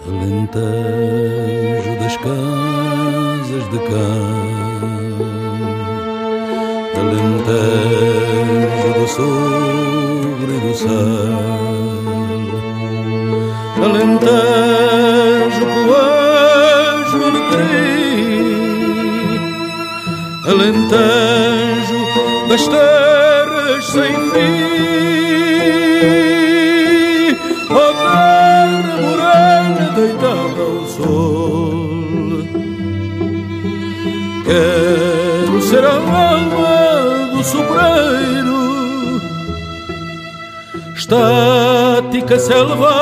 Alentejo 0.07 1.92
das 1.98 2.16
casas 2.18 3.64
de 3.72 3.78
cá, 3.90 4.12
alentejo 7.00 8.90
do 8.94 9.07
sobre 9.09 9.62
Selva. 42.42 43.01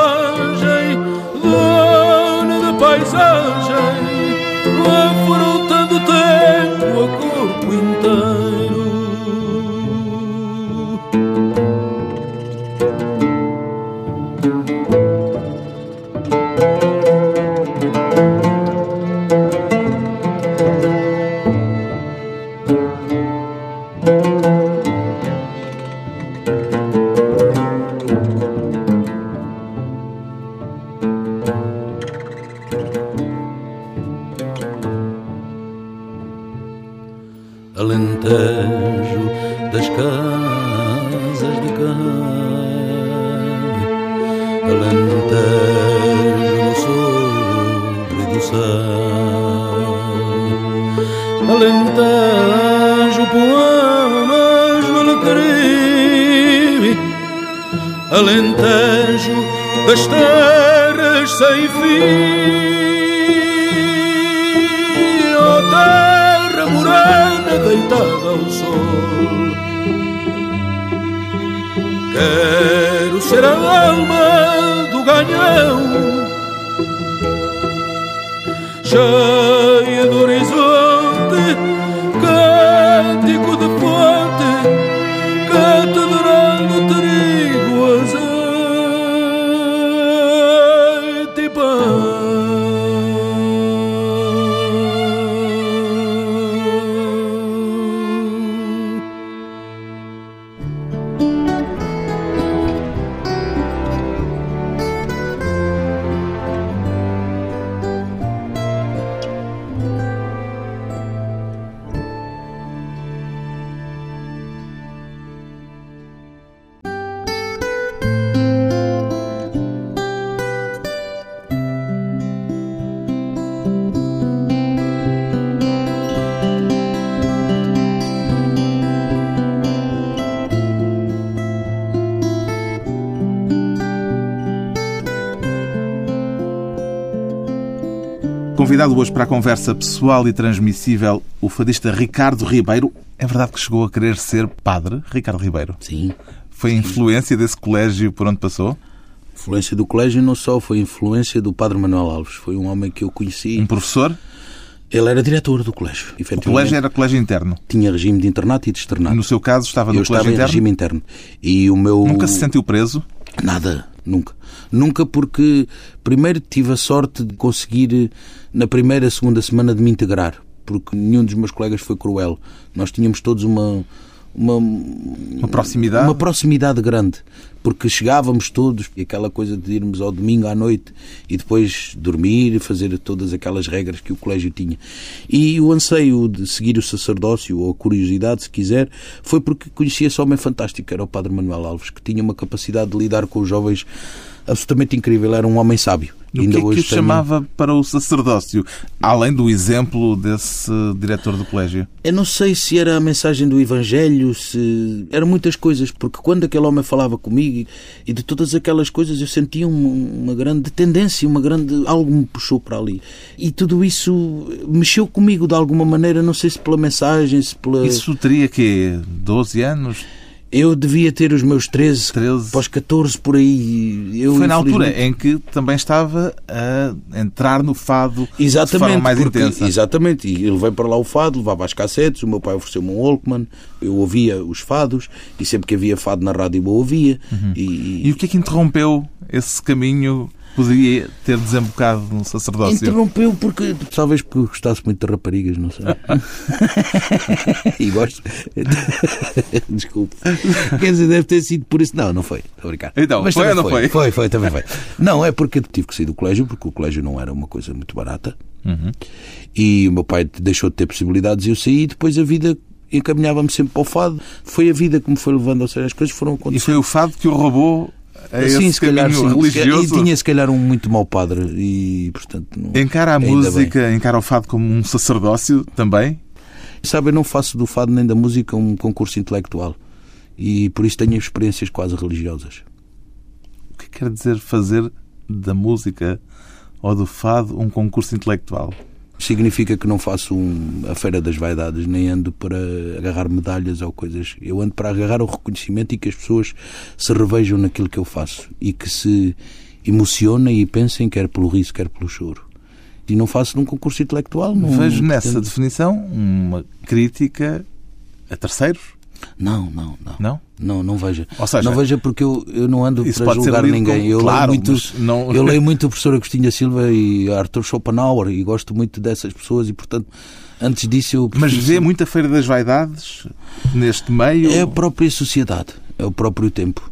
Convidado 138.81 138.99
hoje 138.99 139.11
para 139.11 139.25
a 139.25 139.27
conversa 139.27 139.75
pessoal 139.75 140.27
e 140.27 140.33
transmissível 140.33 141.21
o 141.39 141.49
fadista 141.49 141.91
Ricardo 141.91 142.43
Ribeiro. 142.45 142.91
É 143.17 143.27
verdade 143.27 143.51
que 143.51 143.59
chegou 143.59 143.83
a 143.83 143.91
querer 143.91 144.17
ser 144.17 144.47
padre, 144.47 145.03
Ricardo 145.11 145.39
Ribeiro? 145.39 145.75
Sim. 145.79 146.13
Foi 146.49 146.73
influência 146.73 147.37
desse 147.37 147.55
colégio 147.55 148.11
por 148.11 148.25
onde 148.25 148.39
passou? 148.39 148.75
Influência 149.35 149.75
do 149.75 149.85
colégio 149.85 150.21
não 150.23 150.33
só, 150.33 150.59
foi 150.59 150.79
influência 150.79 151.39
do 151.39 151.53
padre 151.53 151.77
Manuel 151.77 152.09
Alves. 152.09 152.33
Foi 152.33 152.55
um 152.55 152.65
homem 152.65 152.89
que 152.89 153.03
eu 153.03 153.11
conheci. 153.11 153.59
Um 153.59 153.67
professor? 153.67 154.17
Ele 154.89 155.09
era 155.09 155.21
diretor 155.21 155.63
do 155.63 155.71
colégio. 155.71 156.15
O 156.19 156.41
colégio 156.41 156.75
era 156.75 156.89
colégio 156.89 157.19
interno? 157.19 157.55
Tinha 157.67 157.91
regime 157.91 158.19
de 158.19 158.27
internato 158.27 158.67
e 158.67 158.71
de 158.71 158.79
externato. 158.79 159.15
No 159.15 159.23
seu 159.23 159.39
caso 159.39 159.67
estava 159.67 159.93
no 159.93 159.99
eu 159.99 160.05
colégio 160.05 160.31
estava 160.31 160.33
interno? 160.33 160.47
regime 160.47 160.69
interno. 160.69 161.01
E 161.41 161.69
o 161.69 161.77
meu... 161.77 162.03
Nunca 162.03 162.27
se 162.27 162.39
sentiu 162.39 162.63
preso? 162.63 163.03
Nada, 163.43 163.87
nunca. 164.05 164.33
Nunca 164.71 165.05
porque 165.05 165.67
primeiro 166.03 166.39
tive 166.39 166.73
a 166.73 166.77
sorte 166.77 167.23
de 167.23 167.33
conseguir 167.35 168.11
na 168.53 168.67
primeira, 168.67 169.09
segunda 169.09 169.41
semana 169.41 169.73
de 169.73 169.81
me 169.81 169.91
integrar, 169.91 170.41
porque 170.65 170.95
nenhum 170.95 171.23
dos 171.23 171.33
meus 171.33 171.51
colegas 171.51 171.81
foi 171.81 171.95
cruel. 171.95 172.39
Nós 172.75 172.91
tínhamos 172.91 173.21
todos 173.21 173.43
uma 173.43 173.83
uma, 174.33 174.55
uma 174.55 175.47
proximidade 175.49 176.05
uma 176.05 176.15
proximidade 176.15 176.81
grande 176.81 177.19
porque 177.63 177.89
chegávamos 177.89 178.49
todos 178.49 178.89
e 178.95 179.01
aquela 179.01 179.29
coisa 179.29 179.55
de 179.55 179.73
irmos 179.73 180.01
ao 180.01 180.11
domingo 180.11 180.47
à 180.47 180.55
noite 180.55 180.93
e 181.29 181.37
depois 181.37 181.93
dormir 181.97 182.59
fazer 182.59 182.97
todas 182.99 183.33
aquelas 183.33 183.67
regras 183.67 183.99
que 183.99 184.11
o 184.11 184.15
colégio 184.15 184.51
tinha. 184.51 184.77
E 185.29 185.59
o 185.59 185.71
anseio 185.71 186.27
de 186.27 186.47
seguir 186.47 186.77
o 186.77 186.81
sacerdócio 186.81 187.59
ou 187.59 187.71
a 187.71 187.75
curiosidade 187.75 188.43
se 188.43 188.49
quiser 188.49 188.89
foi 189.21 189.39
porque 189.39 189.69
conhecia 189.69 190.07
esse 190.07 190.21
homem 190.21 190.37
fantástico 190.37 190.93
era 190.93 191.03
o 191.03 191.07
Padre 191.07 191.31
Manuel 191.31 191.65
Alves 191.65 191.89
que 191.89 192.01
tinha 192.01 192.23
uma 192.23 192.33
capacidade 192.33 192.91
de 192.91 192.97
lidar 192.97 193.27
com 193.27 193.39
os 193.39 193.49
jovens 193.49 193.85
absolutamente 194.47 194.95
incrível. 194.95 195.33
Era 195.35 195.47
um 195.47 195.57
homem 195.57 195.77
sábio 195.77 196.20
o 196.39 196.49
que 196.49 196.57
é 196.57 196.61
que 196.61 196.79
o 196.79 196.83
chamava 196.83 197.45
para 197.57 197.73
o 197.73 197.83
sacerdócio, 197.83 198.65
além 199.01 199.33
do 199.33 199.49
exemplo 199.49 200.15
desse 200.15 200.71
diretor 200.97 201.35
do 201.35 201.43
colégio? 201.43 201.85
Eu 202.03 202.13
não 202.13 202.23
sei 202.23 202.55
se 202.55 202.79
era 202.79 202.95
a 202.95 202.99
mensagem 202.99 203.47
do 203.47 203.59
Evangelho, 203.59 204.33
se. 204.33 205.07
Eram 205.11 205.27
muitas 205.27 205.57
coisas, 205.57 205.91
porque 205.91 206.19
quando 206.21 206.45
aquele 206.45 206.65
homem 206.65 206.83
falava 206.83 207.17
comigo 207.17 207.67
e 208.07 208.13
de 208.13 208.23
todas 208.23 208.55
aquelas 208.55 208.89
coisas 208.89 209.19
eu 209.19 209.27
sentia 209.27 209.67
uma, 209.67 209.89
uma 209.89 210.33
grande 210.33 210.71
tendência, 210.71 211.27
uma 211.27 211.41
grande. 211.41 211.83
algo 211.85 212.09
me 212.09 212.25
puxou 212.25 212.59
para 212.59 212.77
ali. 212.77 213.01
E 213.37 213.51
tudo 213.51 213.83
isso 213.83 214.47
mexeu 214.67 215.05
comigo 215.05 215.47
de 215.47 215.53
alguma 215.53 215.83
maneira, 215.83 216.23
não 216.23 216.33
sei 216.33 216.49
se 216.49 216.59
pela 216.59 216.77
mensagem, 216.77 217.41
se 217.41 217.55
pela. 217.55 217.85
Isso 217.85 218.15
teria 218.15 218.47
que 218.47 218.97
12 219.05 219.61
anos? 219.61 220.05
Eu 220.51 220.75
devia 220.75 221.11
ter 221.11 221.31
os 221.31 221.41
meus 221.41 221.67
13, 221.67 222.11
13. 222.11 222.51
pós 222.51 222.67
14 222.67 223.17
por 223.17 223.35
aí. 223.35 224.21
Eu, 224.21 224.35
Foi 224.35 224.47
na 224.47 224.55
altura 224.55 224.89
em 224.89 225.13
que 225.13 225.37
também 225.51 225.75
estava 225.75 226.33
a 226.47 227.19
entrar 227.19 227.63
no 227.63 227.73
fado 227.73 228.27
exatamente, 228.37 228.71
de 228.71 228.79
forma 228.79 228.99
mais 228.99 229.17
porque, 229.17 229.39
intensa. 229.39 229.65
Exatamente, 229.65 230.27
e 230.27 230.45
ele 230.45 230.57
veio 230.57 230.73
para 230.73 230.87
lá 230.87 230.97
o 230.97 231.03
fado, 231.03 231.39
levava 231.39 231.63
as 231.63 231.73
cassetes, 231.73 232.23
o 232.23 232.27
meu 232.27 232.39
pai 232.39 232.55
ofereceu-me 232.55 232.89
um 232.89 232.99
Walkman, 232.99 233.47
eu 233.81 233.95
ouvia 233.95 234.43
os 234.43 234.59
fados, 234.59 235.09
e 235.39 235.45
sempre 235.45 235.67
que 235.67 235.75
havia 235.75 235.95
fado 235.95 236.25
na 236.25 236.31
rádio 236.31 236.61
eu 236.61 236.69
ouvia. 236.69 237.19
Uhum. 237.31 237.53
E... 237.55 238.07
e 238.07 238.11
o 238.11 238.15
que 238.15 238.25
é 238.25 238.27
que 238.27 238.37
interrompeu 238.37 239.07
esse 239.31 239.61
caminho 239.61 240.29
poderia 240.55 241.09
ter 241.25 241.37
desembocado 241.37 242.01
no 242.11 242.23
sacerdócio? 242.23 242.75
Interrompeu 242.75 243.33
porque 243.33 243.75
talvez 243.93 244.21
porque 244.21 244.47
gostasse 244.47 244.81
muito 244.85 245.05
de 245.05 245.11
raparigas, 245.11 245.57
não 245.57 245.69
sei. 245.71 245.85
e 247.79 247.89
gosto. 247.89 248.21
Desculpe. 249.69 250.15
Quer 250.79 250.91
dizer, 250.91 251.07
deve 251.07 251.23
ter 251.23 251.41
sido 251.41 251.65
por 251.65 251.81
isso. 251.81 251.95
Não, 251.95 252.13
não 252.13 252.23
foi. 252.23 252.39
Estou 252.39 252.65
a 252.65 252.67
brincar. 252.67 252.93
Então, 252.95 253.23
Mas 253.23 253.33
foi 253.33 253.49
ou 253.49 253.55
não 253.55 253.63
foi? 253.63 253.71
foi? 253.71 253.89
Foi, 253.89 254.11
foi, 254.11 254.29
também 254.29 254.51
foi. 254.51 254.63
Não, 254.97 255.23
é 255.23 255.31
porque 255.31 255.61
tive 255.61 255.87
que 255.87 255.95
sair 255.95 256.05
do 256.05 256.13
colégio, 256.13 256.45
porque 256.45 256.67
o 256.67 256.71
colégio 256.71 257.03
não 257.03 257.19
era 257.19 257.31
uma 257.31 257.47
coisa 257.47 257.73
muito 257.73 257.95
barata. 257.95 258.35
Uhum. 258.65 258.91
E 259.55 259.87
o 259.87 259.91
meu 259.91 260.03
pai 260.03 260.23
deixou 260.23 260.69
de 260.69 260.75
ter 260.75 260.85
possibilidades 260.85 261.45
e 261.45 261.49
eu 261.49 261.55
saí 261.55 261.83
e 261.83 261.87
depois 261.87 262.17
a 262.17 262.23
vida 262.23 262.57
encaminhava-me 262.91 263.49
sempre 263.49 263.73
para 263.73 263.81
o 263.81 263.85
fado. 263.85 264.19
Foi 264.43 264.69
a 264.69 264.73
vida 264.73 264.99
que 264.99 265.09
me 265.09 265.15
foi 265.15 265.33
levando, 265.33 265.61
ou 265.61 265.67
seja, 265.67 265.85
as 265.85 265.93
coisas 265.93 266.15
foram 266.15 266.33
acontecendo. 266.33 266.57
E 266.57 266.59
foi 266.59 266.75
o 266.75 266.83
fado 266.83 267.13
que 267.13 267.27
o 267.27 267.33
roubou 267.33 267.93
a 268.31 268.49
sim, 268.49 268.65
esse 268.65 268.73
se 268.73 268.81
calhar, 268.81 269.11
sim, 269.11 269.27
religioso. 269.27 269.95
E 269.95 270.03
tinha 270.03 270.15
se 270.15 270.23
calhar 270.23 270.49
um 270.49 270.57
muito 270.57 270.89
mau 270.89 271.05
padre 271.05 271.41
e, 271.55 272.11
portanto... 272.11 272.47
Não, 272.57 272.81
encara 272.81 273.15
a 273.15 273.19
música, 273.19 273.87
bem. 273.87 273.97
encara 273.97 274.17
o 274.17 274.21
fado 274.21 274.47
como 274.47 274.65
um 274.65 274.83
sacerdócio 274.83 275.65
também? 275.75 276.19
Sabe, 276.83 277.09
eu 277.09 277.13
não 277.13 277.23
faço 277.23 277.57
do 277.57 277.65
fado 277.65 277.91
nem 277.91 278.05
da 278.05 278.15
música 278.15 278.55
um 278.55 278.75
concurso 278.75 279.19
intelectual 279.19 279.75
e 280.37 280.69
por 280.69 280.85
isso 280.85 280.97
tenho 280.97 281.15
experiências 281.15 281.69
quase 281.69 281.95
religiosas. 281.95 282.63
O 283.71 283.77
que 283.77 283.89
quer 283.89 284.09
dizer 284.09 284.39
fazer 284.39 284.91
da 285.29 285.53
música 285.53 286.19
ou 286.81 286.95
do 286.95 287.05
fado 287.05 287.59
um 287.59 287.69
concurso 287.69 288.15
intelectual? 288.15 288.73
Significa 289.25 289.77
que 289.77 289.87
não 289.87 289.99
faço 289.99 290.35
um, 290.35 290.83
a 290.87 290.95
Feira 290.95 291.21
das 291.21 291.35
Vaidades, 291.35 291.85
nem 291.85 292.09
ando 292.09 292.31
para 292.31 292.57
agarrar 292.97 293.29
medalhas 293.29 293.81
ou 293.81 293.91
coisas. 293.91 294.35
Eu 294.41 294.61
ando 294.61 294.73
para 294.73 294.89
agarrar 294.89 295.21
o 295.21 295.25
reconhecimento 295.25 295.93
e 295.93 295.97
que 295.97 296.09
as 296.09 296.15
pessoas 296.15 296.53
se 296.97 297.13
revejam 297.13 297.57
naquilo 297.57 297.89
que 297.89 297.97
eu 297.97 298.05
faço 298.05 298.49
e 298.59 298.73
que 298.73 298.89
se 298.89 299.35
emocionem 299.85 300.59
e 300.59 300.65
pensem 300.65 301.09
quer 301.09 301.27
pelo 301.27 301.47
riso, 301.47 301.73
quer 301.73 301.89
pelo 301.89 302.09
choro. 302.09 302.45
E 303.07 303.15
não 303.15 303.27
faço 303.27 303.57
num 303.57 303.65
concurso 303.65 304.01
intelectual. 304.01 304.55
Não, 304.55 304.77
Vejo 304.77 305.03
nessa 305.03 305.41
definição 305.41 305.97
uma 305.97 306.63
crítica 306.85 307.65
a 308.29 308.37
terceiros? 308.37 308.81
Não, 309.37 309.69
não, 309.71 309.97
não. 310.03 310.15
Não? 310.19 310.41
Não, 310.59 310.83
não 310.83 310.97
veja. 310.97 311.27
Ou 311.39 311.47
seja, 311.47 311.67
não 311.67 311.75
veja 311.75 311.97
porque 311.97 312.23
eu, 312.23 312.45
eu 312.47 312.67
não 312.67 312.85
ando 312.85 313.03
para 313.03 313.33
julgar 313.33 313.63
ninguém. 313.63 314.01
Como, 314.01 314.11
eu, 314.11 314.19
claro, 314.19 314.51
leio 314.51 314.63
muito, 314.63 314.93
não... 314.99 315.31
eu 315.33 315.43
leio 315.43 315.61
muito 315.61 315.87
o 315.87 315.89
professor 315.89 316.13
Agostinho 316.13 316.51
Silva 316.51 316.91
e 316.91 317.31
Arthur 317.31 317.63
Schopenhauer 317.63 318.29
e 318.29 318.43
gosto 318.43 318.75
muito 318.75 318.99
dessas 318.99 319.33
pessoas 319.33 319.69
e, 319.69 319.73
portanto, 319.73 320.07
antes 320.61 320.87
disso 320.87 321.15
eu... 321.15 321.31
Mas 321.35 321.53
vê 321.53 321.79
muita 321.79 322.05
Feira 322.05 322.27
das 322.27 322.45
Vaidades 322.45 323.27
neste 323.73 324.11
meio? 324.11 324.51
É 324.51 324.61
a 324.61 324.67
própria 324.67 325.09
sociedade, 325.09 325.73
é 325.97 326.05
o 326.05 326.11
próprio 326.11 326.51
tempo 326.51 326.91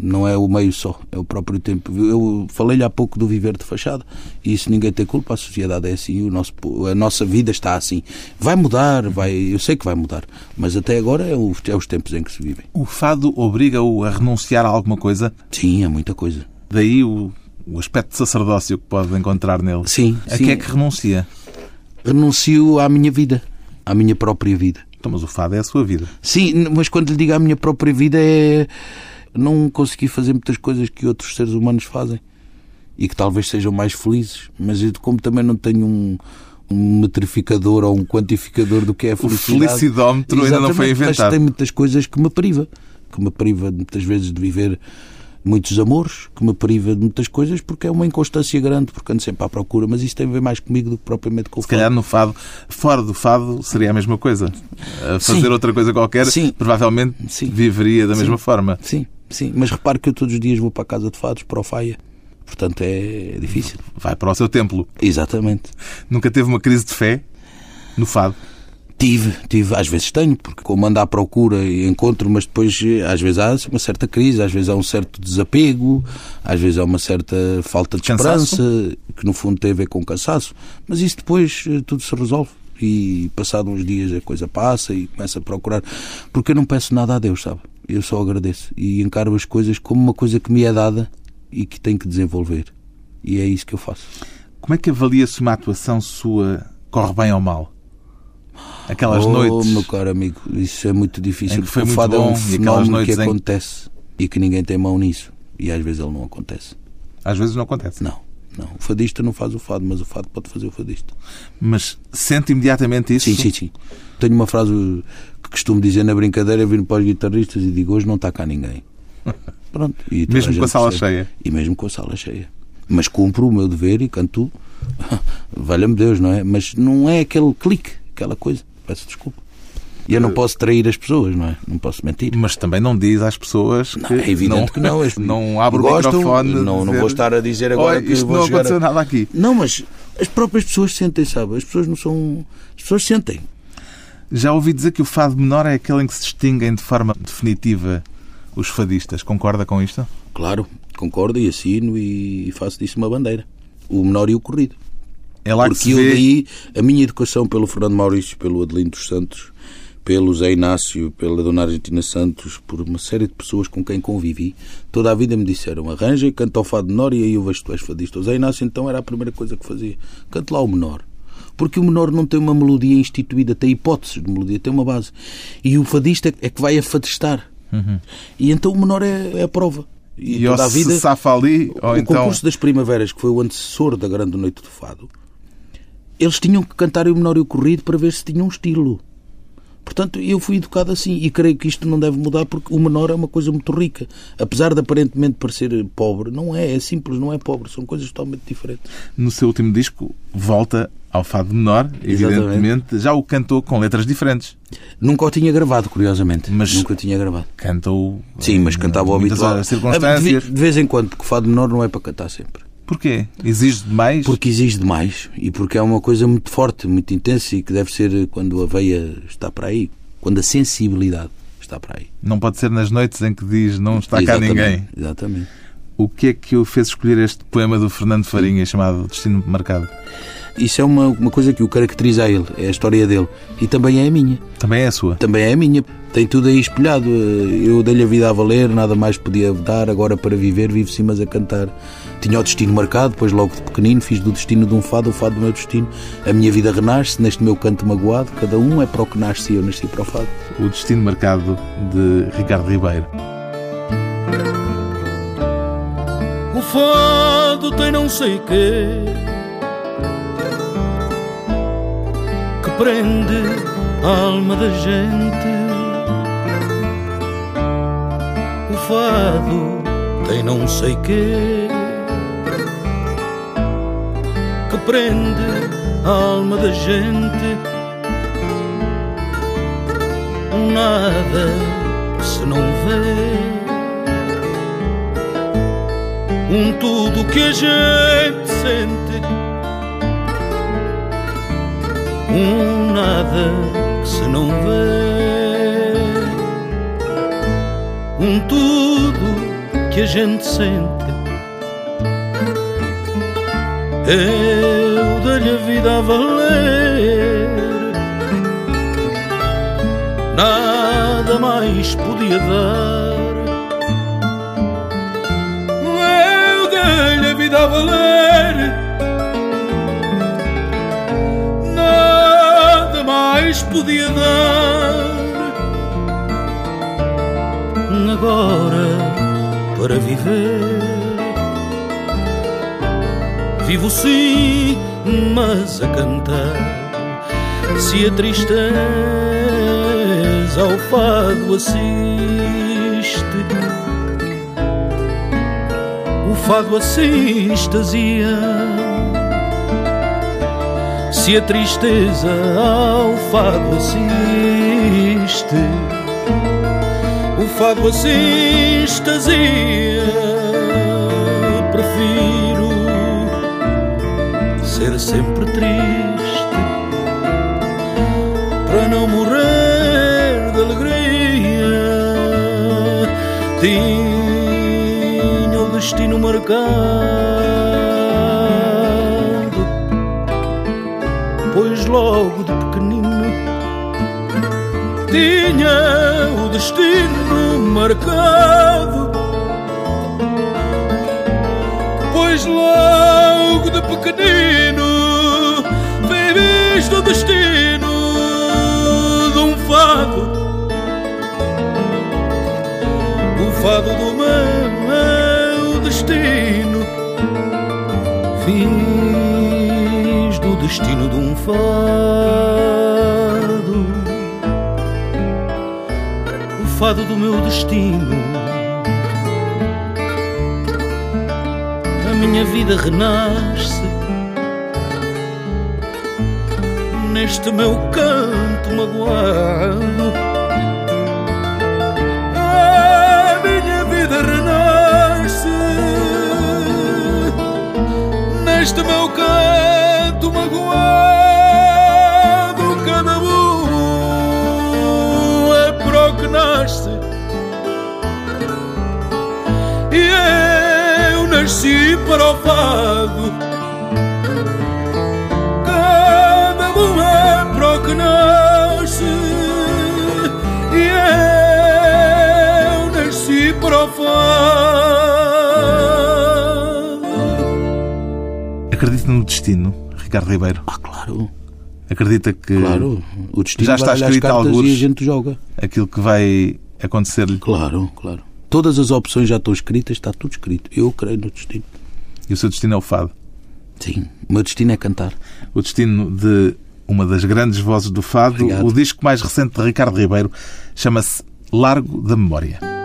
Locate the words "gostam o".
135.82-136.16